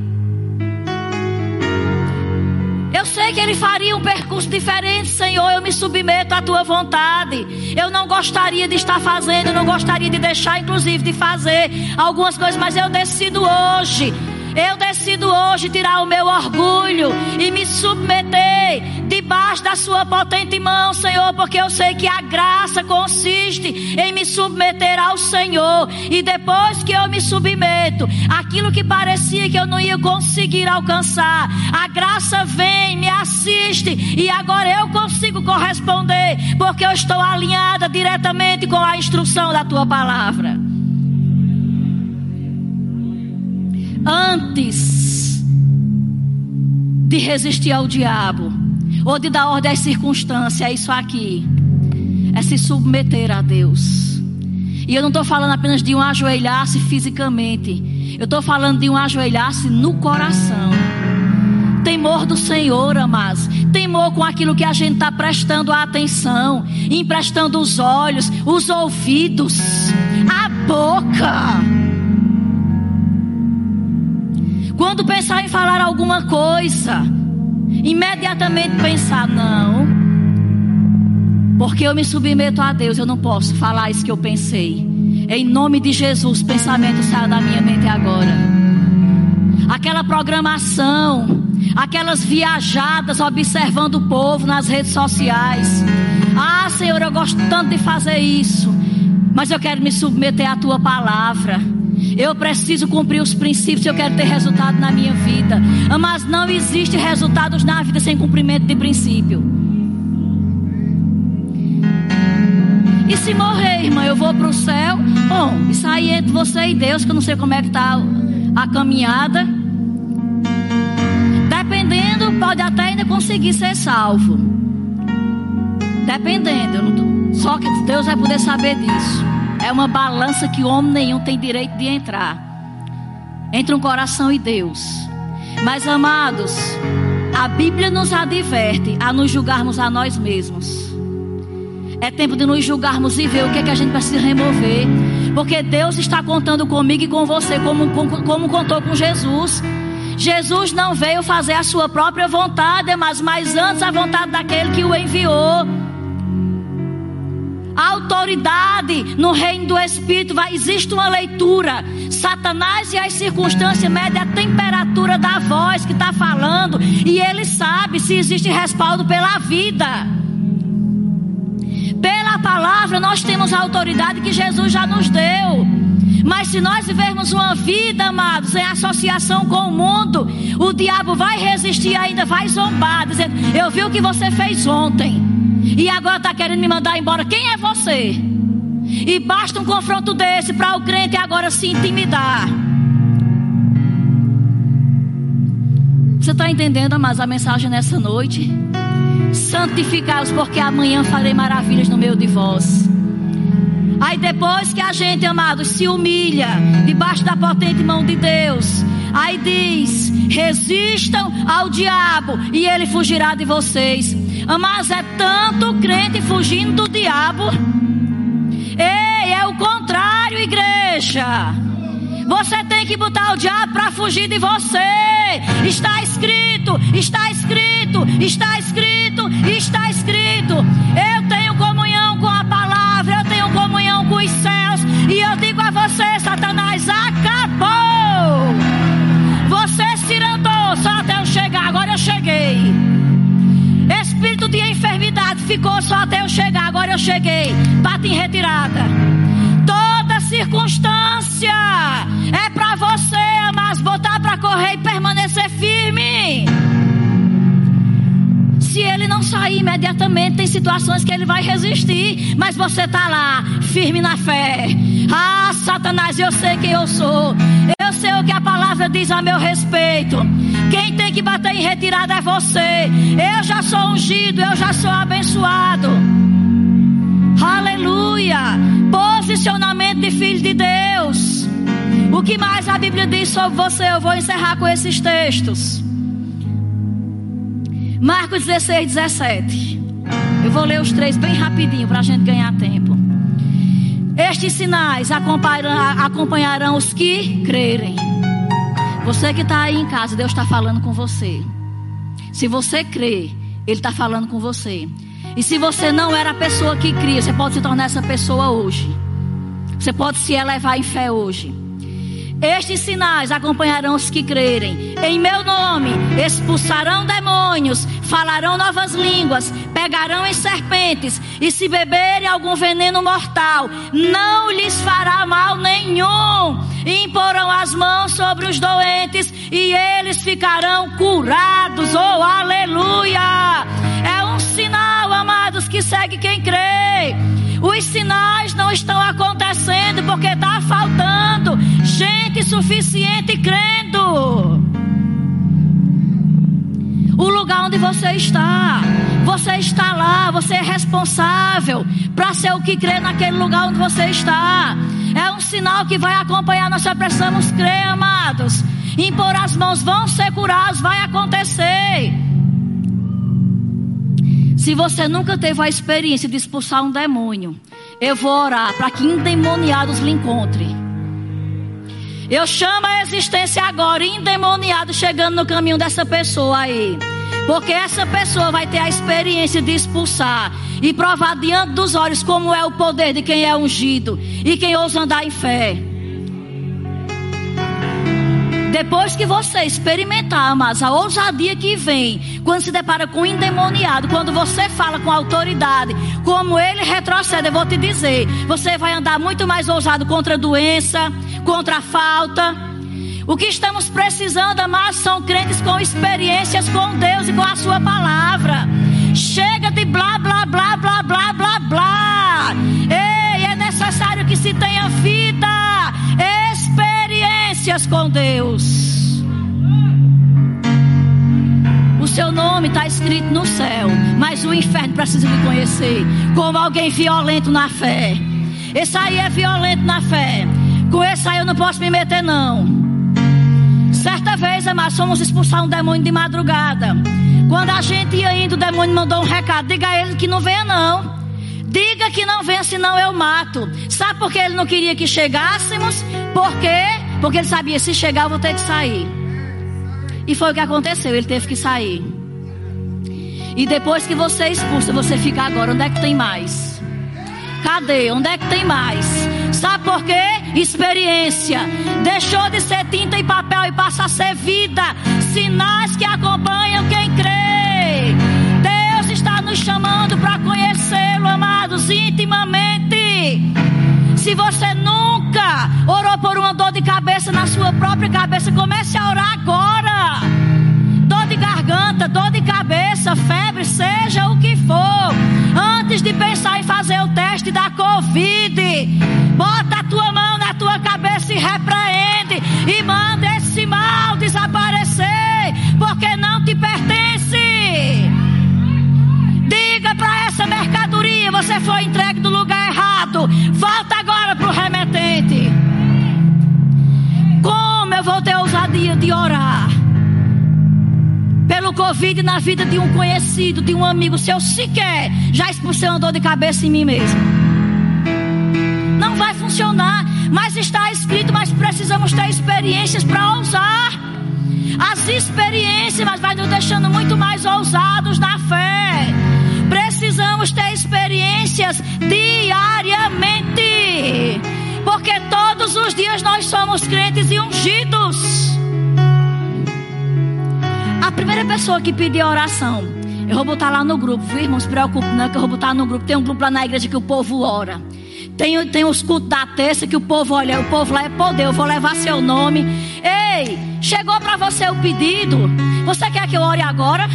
[3.30, 5.52] sei que ele faria um percurso diferente, Senhor.
[5.52, 7.76] Eu me submeto à tua vontade.
[7.78, 12.58] Eu não gostaria de estar fazendo, não gostaria de deixar, inclusive, de fazer algumas coisas,
[12.58, 14.14] mas eu decido hoje
[14.56, 20.94] eu decido hoje tirar o meu orgulho e me submeter debaixo da Sua potente mão,
[20.94, 25.88] Senhor, porque eu sei que a graça consiste em me submeter ao Senhor.
[26.10, 31.50] E depois que eu me submeto, aquilo que parecia que eu não ia conseguir alcançar,
[31.72, 38.68] a graça vem, me assiste e agora eu consigo corresponder, porque eu estou alinhada diretamente
[38.68, 40.70] com a instrução da Tua palavra.
[44.06, 45.44] antes
[47.08, 48.52] de resistir ao diabo
[49.06, 51.46] ou de dar ordem às circunstâncias, é isso aqui.
[52.36, 54.20] É se submeter a Deus.
[54.88, 58.18] E eu não estou falando apenas de um ajoelhar-se fisicamente.
[58.20, 60.70] Eu estou falando de um ajoelhar-se no coração.
[61.84, 63.48] Temor do Senhor, amados.
[63.72, 69.60] Temor com aquilo que a gente está prestando atenção, emprestando os olhos, os ouvidos,
[70.28, 71.80] a boca
[74.80, 77.04] Quando pensar em falar alguma coisa,
[77.68, 79.86] imediatamente pensar, não,
[81.58, 84.88] porque eu me submeto a Deus, eu não posso falar isso que eu pensei.
[85.28, 88.34] Em nome de Jesus, pensamento saia da minha mente agora.
[89.68, 91.39] Aquela programação,
[91.76, 95.84] aquelas viajadas observando o povo nas redes sociais.
[96.38, 98.74] Ah, Senhor, eu gosto tanto de fazer isso,
[99.34, 101.60] mas eu quero me submeter à tua palavra.
[102.18, 105.62] Eu preciso cumprir os princípios, eu quero ter resultado na minha vida.
[106.00, 109.44] Mas não existe resultados na vida sem cumprimento de princípio.
[113.08, 114.98] E se morrer, irmã, eu vou para o céu.
[115.28, 117.68] Bom, isso aí é entre você e Deus, que eu não sei como é que
[117.68, 118.00] está
[118.56, 119.59] a caminhada.
[122.50, 124.36] Pode até ainda conseguir ser salvo.
[126.08, 127.32] Dependendo.
[127.36, 129.24] Só que Deus vai poder saber disso.
[129.64, 132.42] É uma balança que homem nenhum tem direito de entrar.
[133.54, 134.84] Entre um coração e Deus.
[135.64, 136.58] Mas amados,
[137.38, 140.92] a Bíblia nos adverte a nos julgarmos a nós mesmos.
[142.02, 144.88] É tempo de nos julgarmos e ver o que é que a gente precisa remover.
[145.36, 149.62] Porque Deus está contando comigo e com você, como, como, como contou com Jesus.
[150.20, 154.84] Jesus não veio fazer a sua própria vontade, mas mais antes a vontade daquele que
[154.84, 155.66] o enviou.
[157.74, 161.86] A autoridade no reino do Espírito vai, existe uma leitura.
[162.12, 167.98] Satanás e as circunstâncias medem a temperatura da voz que está falando, e ele sabe
[168.02, 170.06] se existe respaldo pela vida.
[172.02, 175.79] Pela palavra, nós temos a autoridade que Jesus já nos deu.
[176.24, 180.28] Mas se nós vivermos uma vida, amados, em associação com o mundo,
[180.60, 185.22] o diabo vai resistir ainda, vai zombar, dizendo: Eu vi o que você fez ontem,
[185.64, 187.26] e agora está querendo me mandar embora.
[187.26, 188.16] Quem é você?
[188.86, 192.48] E basta um confronto desse para o crente agora se intimidar.
[196.20, 198.60] Você está entendendo, amados, a mensagem nessa noite?
[199.34, 202.90] santificados, porque amanhã farei maravilhas no meio de vós.
[204.10, 206.48] Aí depois que a gente, amados, se humilha
[206.84, 208.84] debaixo da potente mão de Deus,
[209.14, 214.18] aí diz: resistam ao diabo e ele fugirá de vocês.
[214.60, 217.44] Mas é tanto crente fugindo do diabo.
[218.80, 221.54] Ei, é o contrário, igreja.
[222.28, 224.80] Você tem que botar o diabo para fugir de você.
[225.68, 230.56] Está escrito, está escrito, está escrito, está escrito.
[230.56, 231.29] Eu
[234.20, 234.82] os céus.
[235.10, 238.54] E eu digo a você, Satanás, acabou.
[239.50, 242.74] Você se irandou só até eu chegar, agora eu cheguei.
[244.02, 247.54] Espírito de enfermidade ficou só até eu chegar, agora eu cheguei.
[247.82, 249.10] Bate em retirada
[250.30, 251.52] circunstância.
[252.46, 256.46] É para você, mas botar para correr e permanecer firme.
[258.70, 263.44] Se ele não sair imediatamente, tem situações que ele vai resistir, mas você está lá,
[263.64, 264.68] firme na fé.
[265.12, 267.36] Ah, Satanás, eu sei quem eu sou.
[267.80, 270.18] Eu sei o que a palavra diz a meu respeito.
[270.70, 272.92] Quem tem que bater em retirada é você.
[273.38, 275.90] Eu já sou ungido, eu já sou abençoado.
[277.42, 278.38] Aleluia.
[278.92, 281.50] Posicionamento de filho de Deus.
[282.12, 283.90] O que mais a Bíblia diz sobre você?
[283.90, 285.89] Eu vou encerrar com esses textos.
[288.00, 289.82] Marcos 16, 17.
[290.46, 292.98] Eu vou ler os três bem rapidinho para a gente ganhar tempo.
[294.16, 297.98] Estes sinais acompanharão, os que crerem.
[299.04, 301.42] Você que está aí em casa, Deus está falando com você.
[302.32, 303.32] Se você crê,
[303.68, 304.88] Ele está falando com você.
[305.36, 308.50] E se você não era a pessoa que cria, você pode se tornar essa pessoa
[308.50, 308.90] hoje.
[309.78, 311.54] Você pode se elevar em fé hoje.
[312.42, 314.96] Estes sinais acompanharão os que crerem.
[315.04, 315.90] Em meu nome
[316.26, 324.52] expulsarão demônios, falarão novas línguas, pegarão em serpentes, e se beberem algum veneno mortal, não
[324.52, 326.64] lhes fará mal nenhum.
[326.86, 331.94] E imporão as mãos sobre os doentes, e eles ficarão curados.
[331.94, 333.68] Oh, aleluia!
[334.06, 337.39] É um sinal, amados, que segue quem crê.
[337.62, 344.70] Os sinais não estão acontecendo porque está faltando gente suficiente crendo.
[347.18, 348.82] O lugar onde você está,
[349.26, 351.86] você está lá, você é responsável
[352.16, 354.78] para ser o que crê naquele lugar onde você está.
[355.14, 356.70] É um sinal que vai acompanhar.
[356.70, 358.64] Nós só precisamos crer, amados.
[358.98, 362.14] Impor as mãos, vão ser curados, vai acontecer.
[364.70, 367.60] Se você nunca teve a experiência de expulsar um demônio,
[368.00, 370.78] eu vou orar para que endemoniados lhe encontrem.
[372.30, 377.00] Eu chamo a existência agora, endemoniado, chegando no caminho dessa pessoa aí.
[377.48, 380.52] Porque essa pessoa vai ter a experiência de expulsar
[380.84, 384.78] e provar diante dos olhos como é o poder de quem é ungido e quem
[384.78, 385.89] ousa andar em fé.
[388.72, 394.08] Depois que você experimentar, mas a ousadia que vem quando se depara com um endemoniado,
[394.08, 399.20] quando você fala com autoridade, como ele retrocede, eu vou te dizer, você vai andar
[399.20, 401.12] muito mais ousado contra a doença,
[401.44, 402.56] contra a falta.
[403.28, 407.80] O que estamos precisando, amados, são crentes com experiências com Deus e com a Sua
[407.80, 408.68] palavra.
[409.14, 412.56] Chega de blá, blá, blá, blá, blá, blá, blá.
[412.90, 415.48] Ei, é necessário que se tenha vida,
[417.70, 419.24] experiências com Deus.
[422.02, 426.90] O seu nome está escrito no céu, mas o inferno precisa lhe conhecer como alguém
[426.90, 428.16] violento na fé.
[428.74, 430.48] Esse aí é violento na fé.
[430.92, 432.68] Com esse aí eu não posso me meter, não.
[433.94, 436.96] Certa vez, amados, fomos expulsar um demônio de madrugada.
[437.48, 440.40] Quando a gente ia indo, o demônio mandou um recado: diga a ele que não
[440.40, 441.20] venha, não.
[441.66, 443.70] Diga que não venha, senão eu mato.
[443.90, 446.04] Sabe por que ele não queria que chegássemos?
[446.34, 446.99] Por quê?
[447.22, 449.08] Porque ele sabia: se chegar, eu vou ter que sair.
[450.28, 452.04] E foi o que aconteceu: ele teve que sair.
[453.56, 456.82] E depois que você é expulsa, você fica agora: onde é que tem mais?
[457.64, 458.12] Cadê?
[458.12, 459.06] Onde é que tem mais?
[459.52, 460.24] Sabe por quê?
[460.56, 461.60] Experiência.
[462.04, 464.84] Deixou de ser tinta e papel e passa a ser vida.
[465.34, 468.16] Sinais que acompanham quem crê.
[468.62, 472.70] Deus está nos chamando para conhecê-lo, amados, intimamente.
[474.20, 479.10] Se você nunca orou por uma dor de cabeça na sua própria cabeça, comece a
[479.12, 480.20] orar agora.
[481.08, 485.16] Dor de garganta, dor de cabeça, febre, seja o que for.
[485.56, 488.62] Antes de pensar em fazer o teste da Covid,
[489.38, 492.44] bota a tua mão na tua cabeça e repreende.
[492.68, 498.12] E manda esse mal desaparecer, porque não te pertence.
[501.00, 503.28] Mercadoria: você foi entregue do lugar errado.
[503.54, 505.50] Volta agora para o remetente.
[507.42, 509.70] Como eu vou ter ousadia de orar?
[511.48, 515.90] pelo Covid na vida de um conhecido, de um amigo, se eu sequer já expulsei
[515.90, 517.20] uma dor de cabeça em mim mesmo.
[519.00, 523.92] Não vai funcionar, mas está escrito, mas precisamos ter experiências para ousar.
[524.92, 529.29] As experiências mas vai nos deixando muito mais ousados na fé.
[530.20, 533.62] Precisamos ter experiências diariamente.
[534.84, 538.58] Porque todos os dias nós somos crentes e ungidos.
[541.02, 542.84] A primeira pessoa que pedir oração,
[543.30, 544.60] eu vou botar lá no grupo, viu, irmão?
[544.60, 546.04] Se preocupe, não, que eu vou botar no grupo.
[546.04, 547.82] Tem um grupo lá na igreja que o povo ora.
[548.36, 551.46] Tem, tem os cultos da terça que o povo olha, o povo lá é poder.
[551.46, 552.66] Eu vou levar seu nome.
[553.02, 555.50] Ei, chegou para você o pedido.
[555.86, 557.08] Você quer que eu ore agora?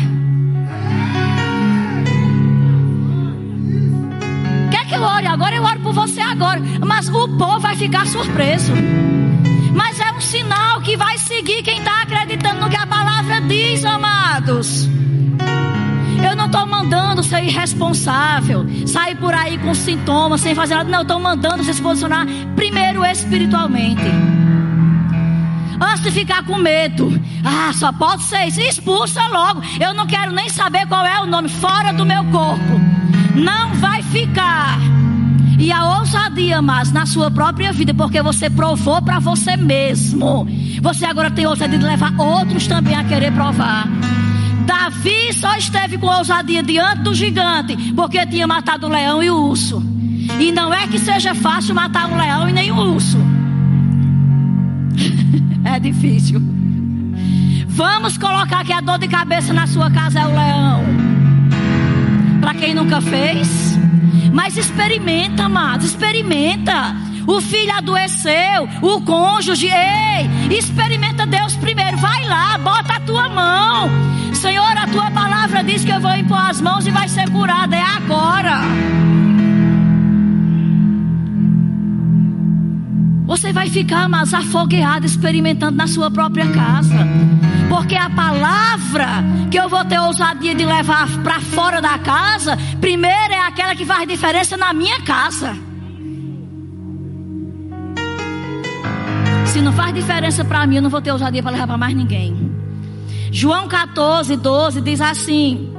[4.84, 5.54] Quer que eu ore agora?
[5.54, 6.60] Eu oro por você agora.
[6.84, 8.72] Mas o povo vai ficar surpreso.
[9.74, 13.84] Mas é um sinal que vai seguir quem está acreditando no que a palavra diz,
[13.84, 14.88] amados.
[16.22, 20.88] Eu não estou mandando ser irresponsável, sair por aí com sintomas, sem fazer nada.
[20.88, 24.02] Não, estou mandando você se posicionar primeiro espiritualmente.
[25.80, 29.62] Antes de ficar com medo, ah, só pode ser isso, expulsa logo.
[29.80, 32.93] Eu não quero nem saber qual é o nome, fora do meu corpo.
[33.34, 34.78] Não vai ficar.
[35.58, 40.46] E a ousadia, mas na sua própria vida, porque você provou para você mesmo.
[40.82, 43.88] Você agora tem ousadia de levar outros também a querer provar.
[44.66, 49.36] Davi só esteve com ousadia diante do gigante, porque tinha matado o leão e o
[49.36, 49.82] urso.
[50.40, 53.18] E não é que seja fácil matar um leão e nem um urso.
[55.64, 56.42] é difícil.
[57.68, 61.13] Vamos colocar que a dor de cabeça na sua casa é o leão.
[62.44, 63.48] Para quem nunca fez.
[64.30, 66.94] Mas experimenta, amados, experimenta.
[67.26, 71.96] O filho adoeceu, o cônjuge, ei, experimenta Deus primeiro.
[71.96, 73.88] Vai lá, bota a tua mão.
[74.34, 77.76] Senhor, a tua palavra diz que eu vou impor as mãos e vai ser curada.
[77.76, 78.60] É agora.
[83.24, 87.06] Você vai ficar, mas afogueado, experimentando na sua própria casa.
[87.68, 93.32] Porque a palavra que eu vou ter ousadia de levar para fora da casa, primeiro
[93.32, 95.56] é aquela que faz diferença na minha casa.
[99.46, 101.94] Se não faz diferença para mim, eu não vou ter ousadia para levar para mais
[101.94, 102.52] ninguém.
[103.30, 105.72] João 14, 12 diz assim: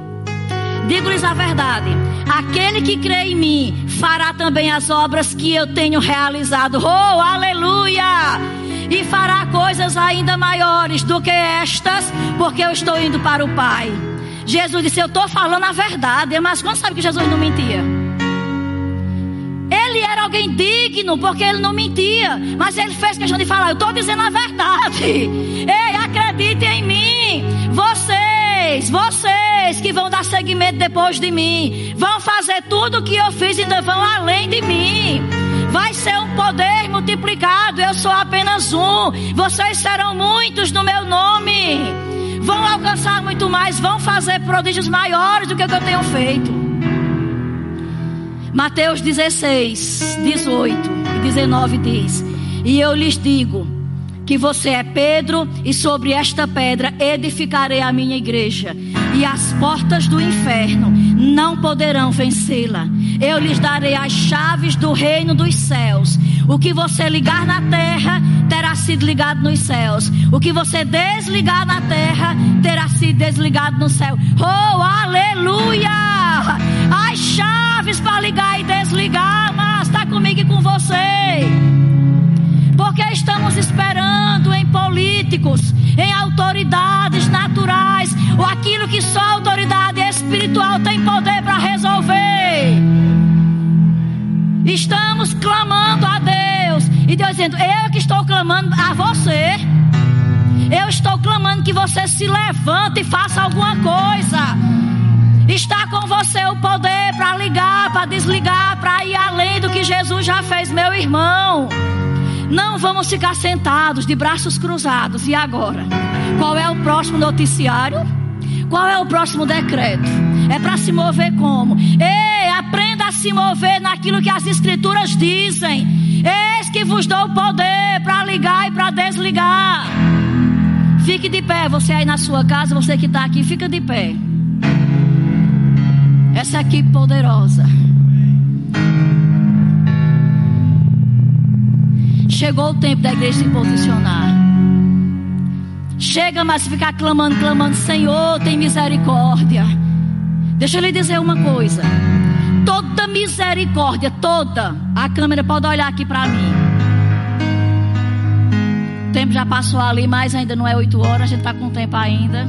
[0.88, 1.90] Digo-lhes a verdade:
[2.28, 6.78] aquele que crê em mim fará também as obras que eu tenho realizado.
[6.82, 8.56] Oh, aleluia!
[8.90, 13.92] e fará coisas ainda maiores do que estas, porque eu estou indo para o Pai.
[14.46, 16.38] Jesus disse: Eu estou falando a verdade.
[16.40, 17.82] Mas quando sabe que Jesus não mentia?
[19.68, 22.38] Ele era alguém digno, porque ele não mentia.
[22.56, 25.04] Mas ele fez questão de falar: Eu estou dizendo a verdade.
[25.04, 27.44] Ei, acredite em mim.
[27.72, 33.32] Vocês, vocês que vão dar seguimento depois de mim, vão fazer tudo o que eu
[33.32, 35.20] fiz e ainda vão além de mim.
[35.70, 37.80] Vai ser um poder multiplicado.
[37.80, 39.10] Eu sou apenas um.
[39.34, 41.80] Vocês serão muitos no meu nome.
[42.40, 43.80] Vão alcançar muito mais.
[43.80, 46.50] Vão fazer prodígios maiores do que, que eu tenho feito.
[48.54, 52.24] Mateus 16, 18 e 19 diz:
[52.64, 53.66] E eu lhes digo
[54.24, 58.74] que você é Pedro, e sobre esta pedra edificarei a minha igreja,
[59.16, 62.86] e as portas do inferno não poderão vencê-la.
[63.18, 66.18] Eu lhes darei as chaves do reino dos céus.
[66.46, 70.12] O que você ligar na terra terá sido ligado nos céus.
[70.30, 74.18] O que você desligar na terra terá sido desligado no céu.
[74.38, 75.90] Oh, aleluia!
[76.90, 80.96] As chaves para ligar e desligar, mas está comigo e com você.
[82.76, 90.78] Porque estamos esperando em políticos, em autoridades naturais, ou aquilo que só a autoridade espiritual
[90.80, 92.74] tem poder para resolver.
[94.64, 99.56] Estamos clamando a Deus, e Deus dizendo: Eu que estou clamando a você.
[100.70, 104.56] Eu estou clamando que você se levante e faça alguma coisa.
[105.48, 110.26] Está com você o poder para ligar, para desligar, para ir além do que Jesus
[110.26, 111.68] já fez, meu irmão.
[112.50, 115.26] Não vamos ficar sentados de braços cruzados.
[115.26, 115.84] E agora?
[116.38, 118.00] Qual é o próximo noticiário?
[118.68, 120.08] Qual é o próximo decreto?
[120.50, 121.76] É para se mover como?
[121.78, 125.86] Ei, aprenda a se mover naquilo que as escrituras dizem.
[126.24, 129.86] Eis que vos dou poder para ligar e para desligar.
[131.04, 134.14] Fique de pé, você aí na sua casa, você que está aqui, fica de pé.
[136.34, 137.64] Essa equipe poderosa.
[142.36, 144.28] Chegou o tempo da igreja se posicionar.
[145.98, 149.64] Chega mais ficar clamando, clamando, Senhor, tem misericórdia.
[150.58, 151.80] Deixa eu lhe dizer uma coisa.
[152.66, 154.76] Toda misericórdia, toda.
[154.94, 156.52] A câmera pode olhar aqui para mim.
[159.08, 161.70] O tempo já passou ali, mas ainda não é oito horas, a gente está com
[161.70, 162.46] tempo ainda.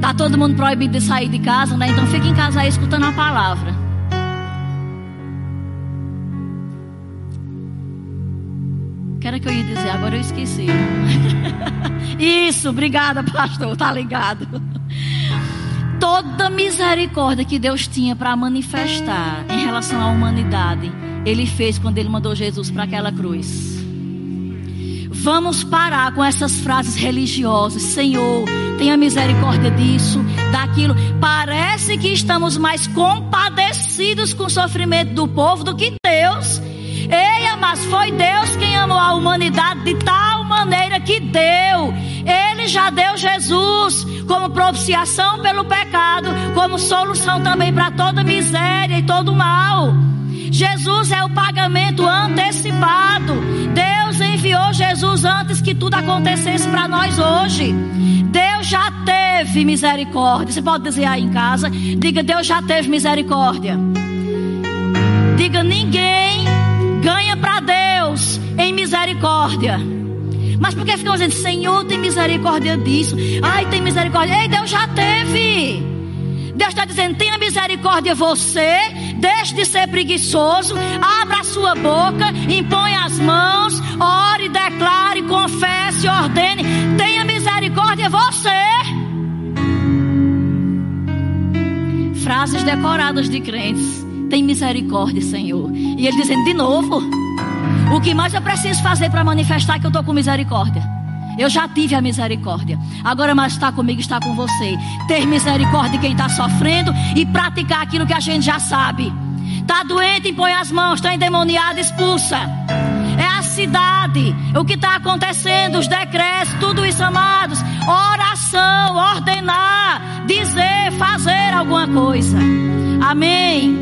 [0.00, 1.88] Tá todo mundo proibido de sair de casa, né?
[1.88, 3.75] Então fica em casa aí escutando a palavra.
[9.26, 9.90] Que era que eu ia dizer?
[9.90, 10.66] Agora eu esqueci.
[12.18, 14.46] Isso, obrigada, pastor, tá ligado.
[15.98, 20.92] Toda misericórdia que Deus tinha para manifestar em relação à humanidade,
[21.24, 23.76] Ele fez quando Ele mandou Jesus para aquela cruz.
[25.10, 27.82] Vamos parar com essas frases religiosas.
[27.82, 28.44] Senhor,
[28.78, 30.20] tenha misericórdia disso,
[30.52, 30.94] daquilo.
[31.20, 36.15] Parece que estamos mais compadecidos com o sofrimento do povo do que Deus.
[37.76, 41.92] Mas foi Deus quem amou a humanidade de tal maneira que deu.
[42.24, 49.02] Ele já deu Jesus como propiciação pelo pecado, como solução também para toda miséria e
[49.02, 49.92] todo mal.
[50.50, 53.34] Jesus é o pagamento antecipado.
[53.74, 57.74] Deus enviou Jesus antes que tudo acontecesse para nós hoje.
[58.30, 60.50] Deus já teve misericórdia.
[60.50, 63.78] Você pode dizer aí em casa: diga, Deus já teve misericórdia.
[65.36, 66.55] Diga, ninguém
[67.02, 69.78] ganha para Deus em misericórdia.
[70.58, 73.16] Mas por que ficamos dizendo, Senhor, tem misericórdia disso?
[73.42, 74.42] Ai, tem misericórdia.
[74.42, 75.84] Ei, Deus já teve.
[76.54, 78.78] Deus está dizendo: tenha misericórdia você,
[79.18, 80.74] deixe de ser preguiçoso,
[81.20, 86.64] abra a sua boca, impõe as mãos, ore, declare, confesse, ordene.
[86.96, 88.50] Tenha misericórdia você.
[92.24, 94.05] Frases decoradas de crentes.
[94.28, 95.70] Tem misericórdia, Senhor.
[95.74, 97.00] E ele dizendo de novo:
[97.94, 100.82] O que mais eu preciso fazer para manifestar que eu estou com misericórdia?
[101.38, 102.78] Eu já tive a misericórdia.
[103.04, 104.76] Agora mais está comigo, está com você.
[105.06, 109.12] Ter misericórdia de quem está sofrendo e praticar aquilo que a gente já sabe.
[109.60, 110.94] Está doente, põe as mãos.
[110.94, 112.38] Está endemoniado, expulsa.
[113.18, 117.58] É a cidade, o que está acontecendo, os decretos, tudo isso, amados.
[117.86, 122.38] Oração, ordenar, dizer, fazer alguma coisa.
[123.00, 123.74] Amém.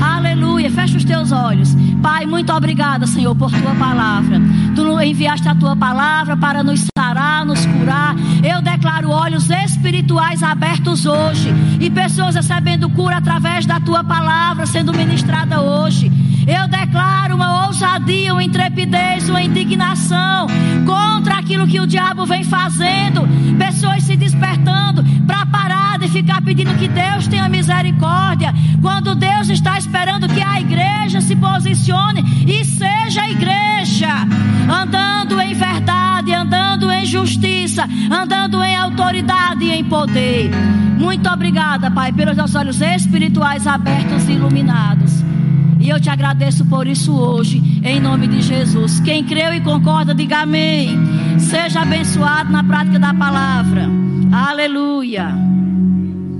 [0.00, 0.70] Aleluia.
[0.70, 1.74] Fecha os teus olhos.
[2.02, 4.40] Pai, muito obrigada, Senhor, por tua palavra.
[4.74, 8.14] Tu enviaste a tua palavra para nos sarar, nos curar.
[8.42, 14.92] Eu declaro olhos espirituais abertos hoje e pessoas recebendo cura através da tua palavra sendo
[14.92, 16.10] ministrada hoje.
[16.50, 20.48] Eu declaro uma ousadia, uma intrepidez, uma indignação
[20.84, 23.22] contra aquilo que o diabo vem fazendo.
[23.56, 29.78] Pessoas se despertando para parar de ficar pedindo que Deus tenha misericórdia, quando Deus está
[29.78, 34.08] esperando que a igreja se posicione e seja a igreja,
[34.68, 40.50] andando em verdade, andando em justiça, andando em autoridade e em poder.
[40.98, 45.30] Muito obrigada, Pai, pelos nossos olhos espirituais abertos e iluminados.
[45.80, 49.00] E eu te agradeço por isso hoje, em nome de Jesus.
[49.00, 50.98] Quem creu e concorda, diga amém.
[51.38, 53.88] Seja abençoado na prática da palavra.
[54.30, 55.34] Aleluia.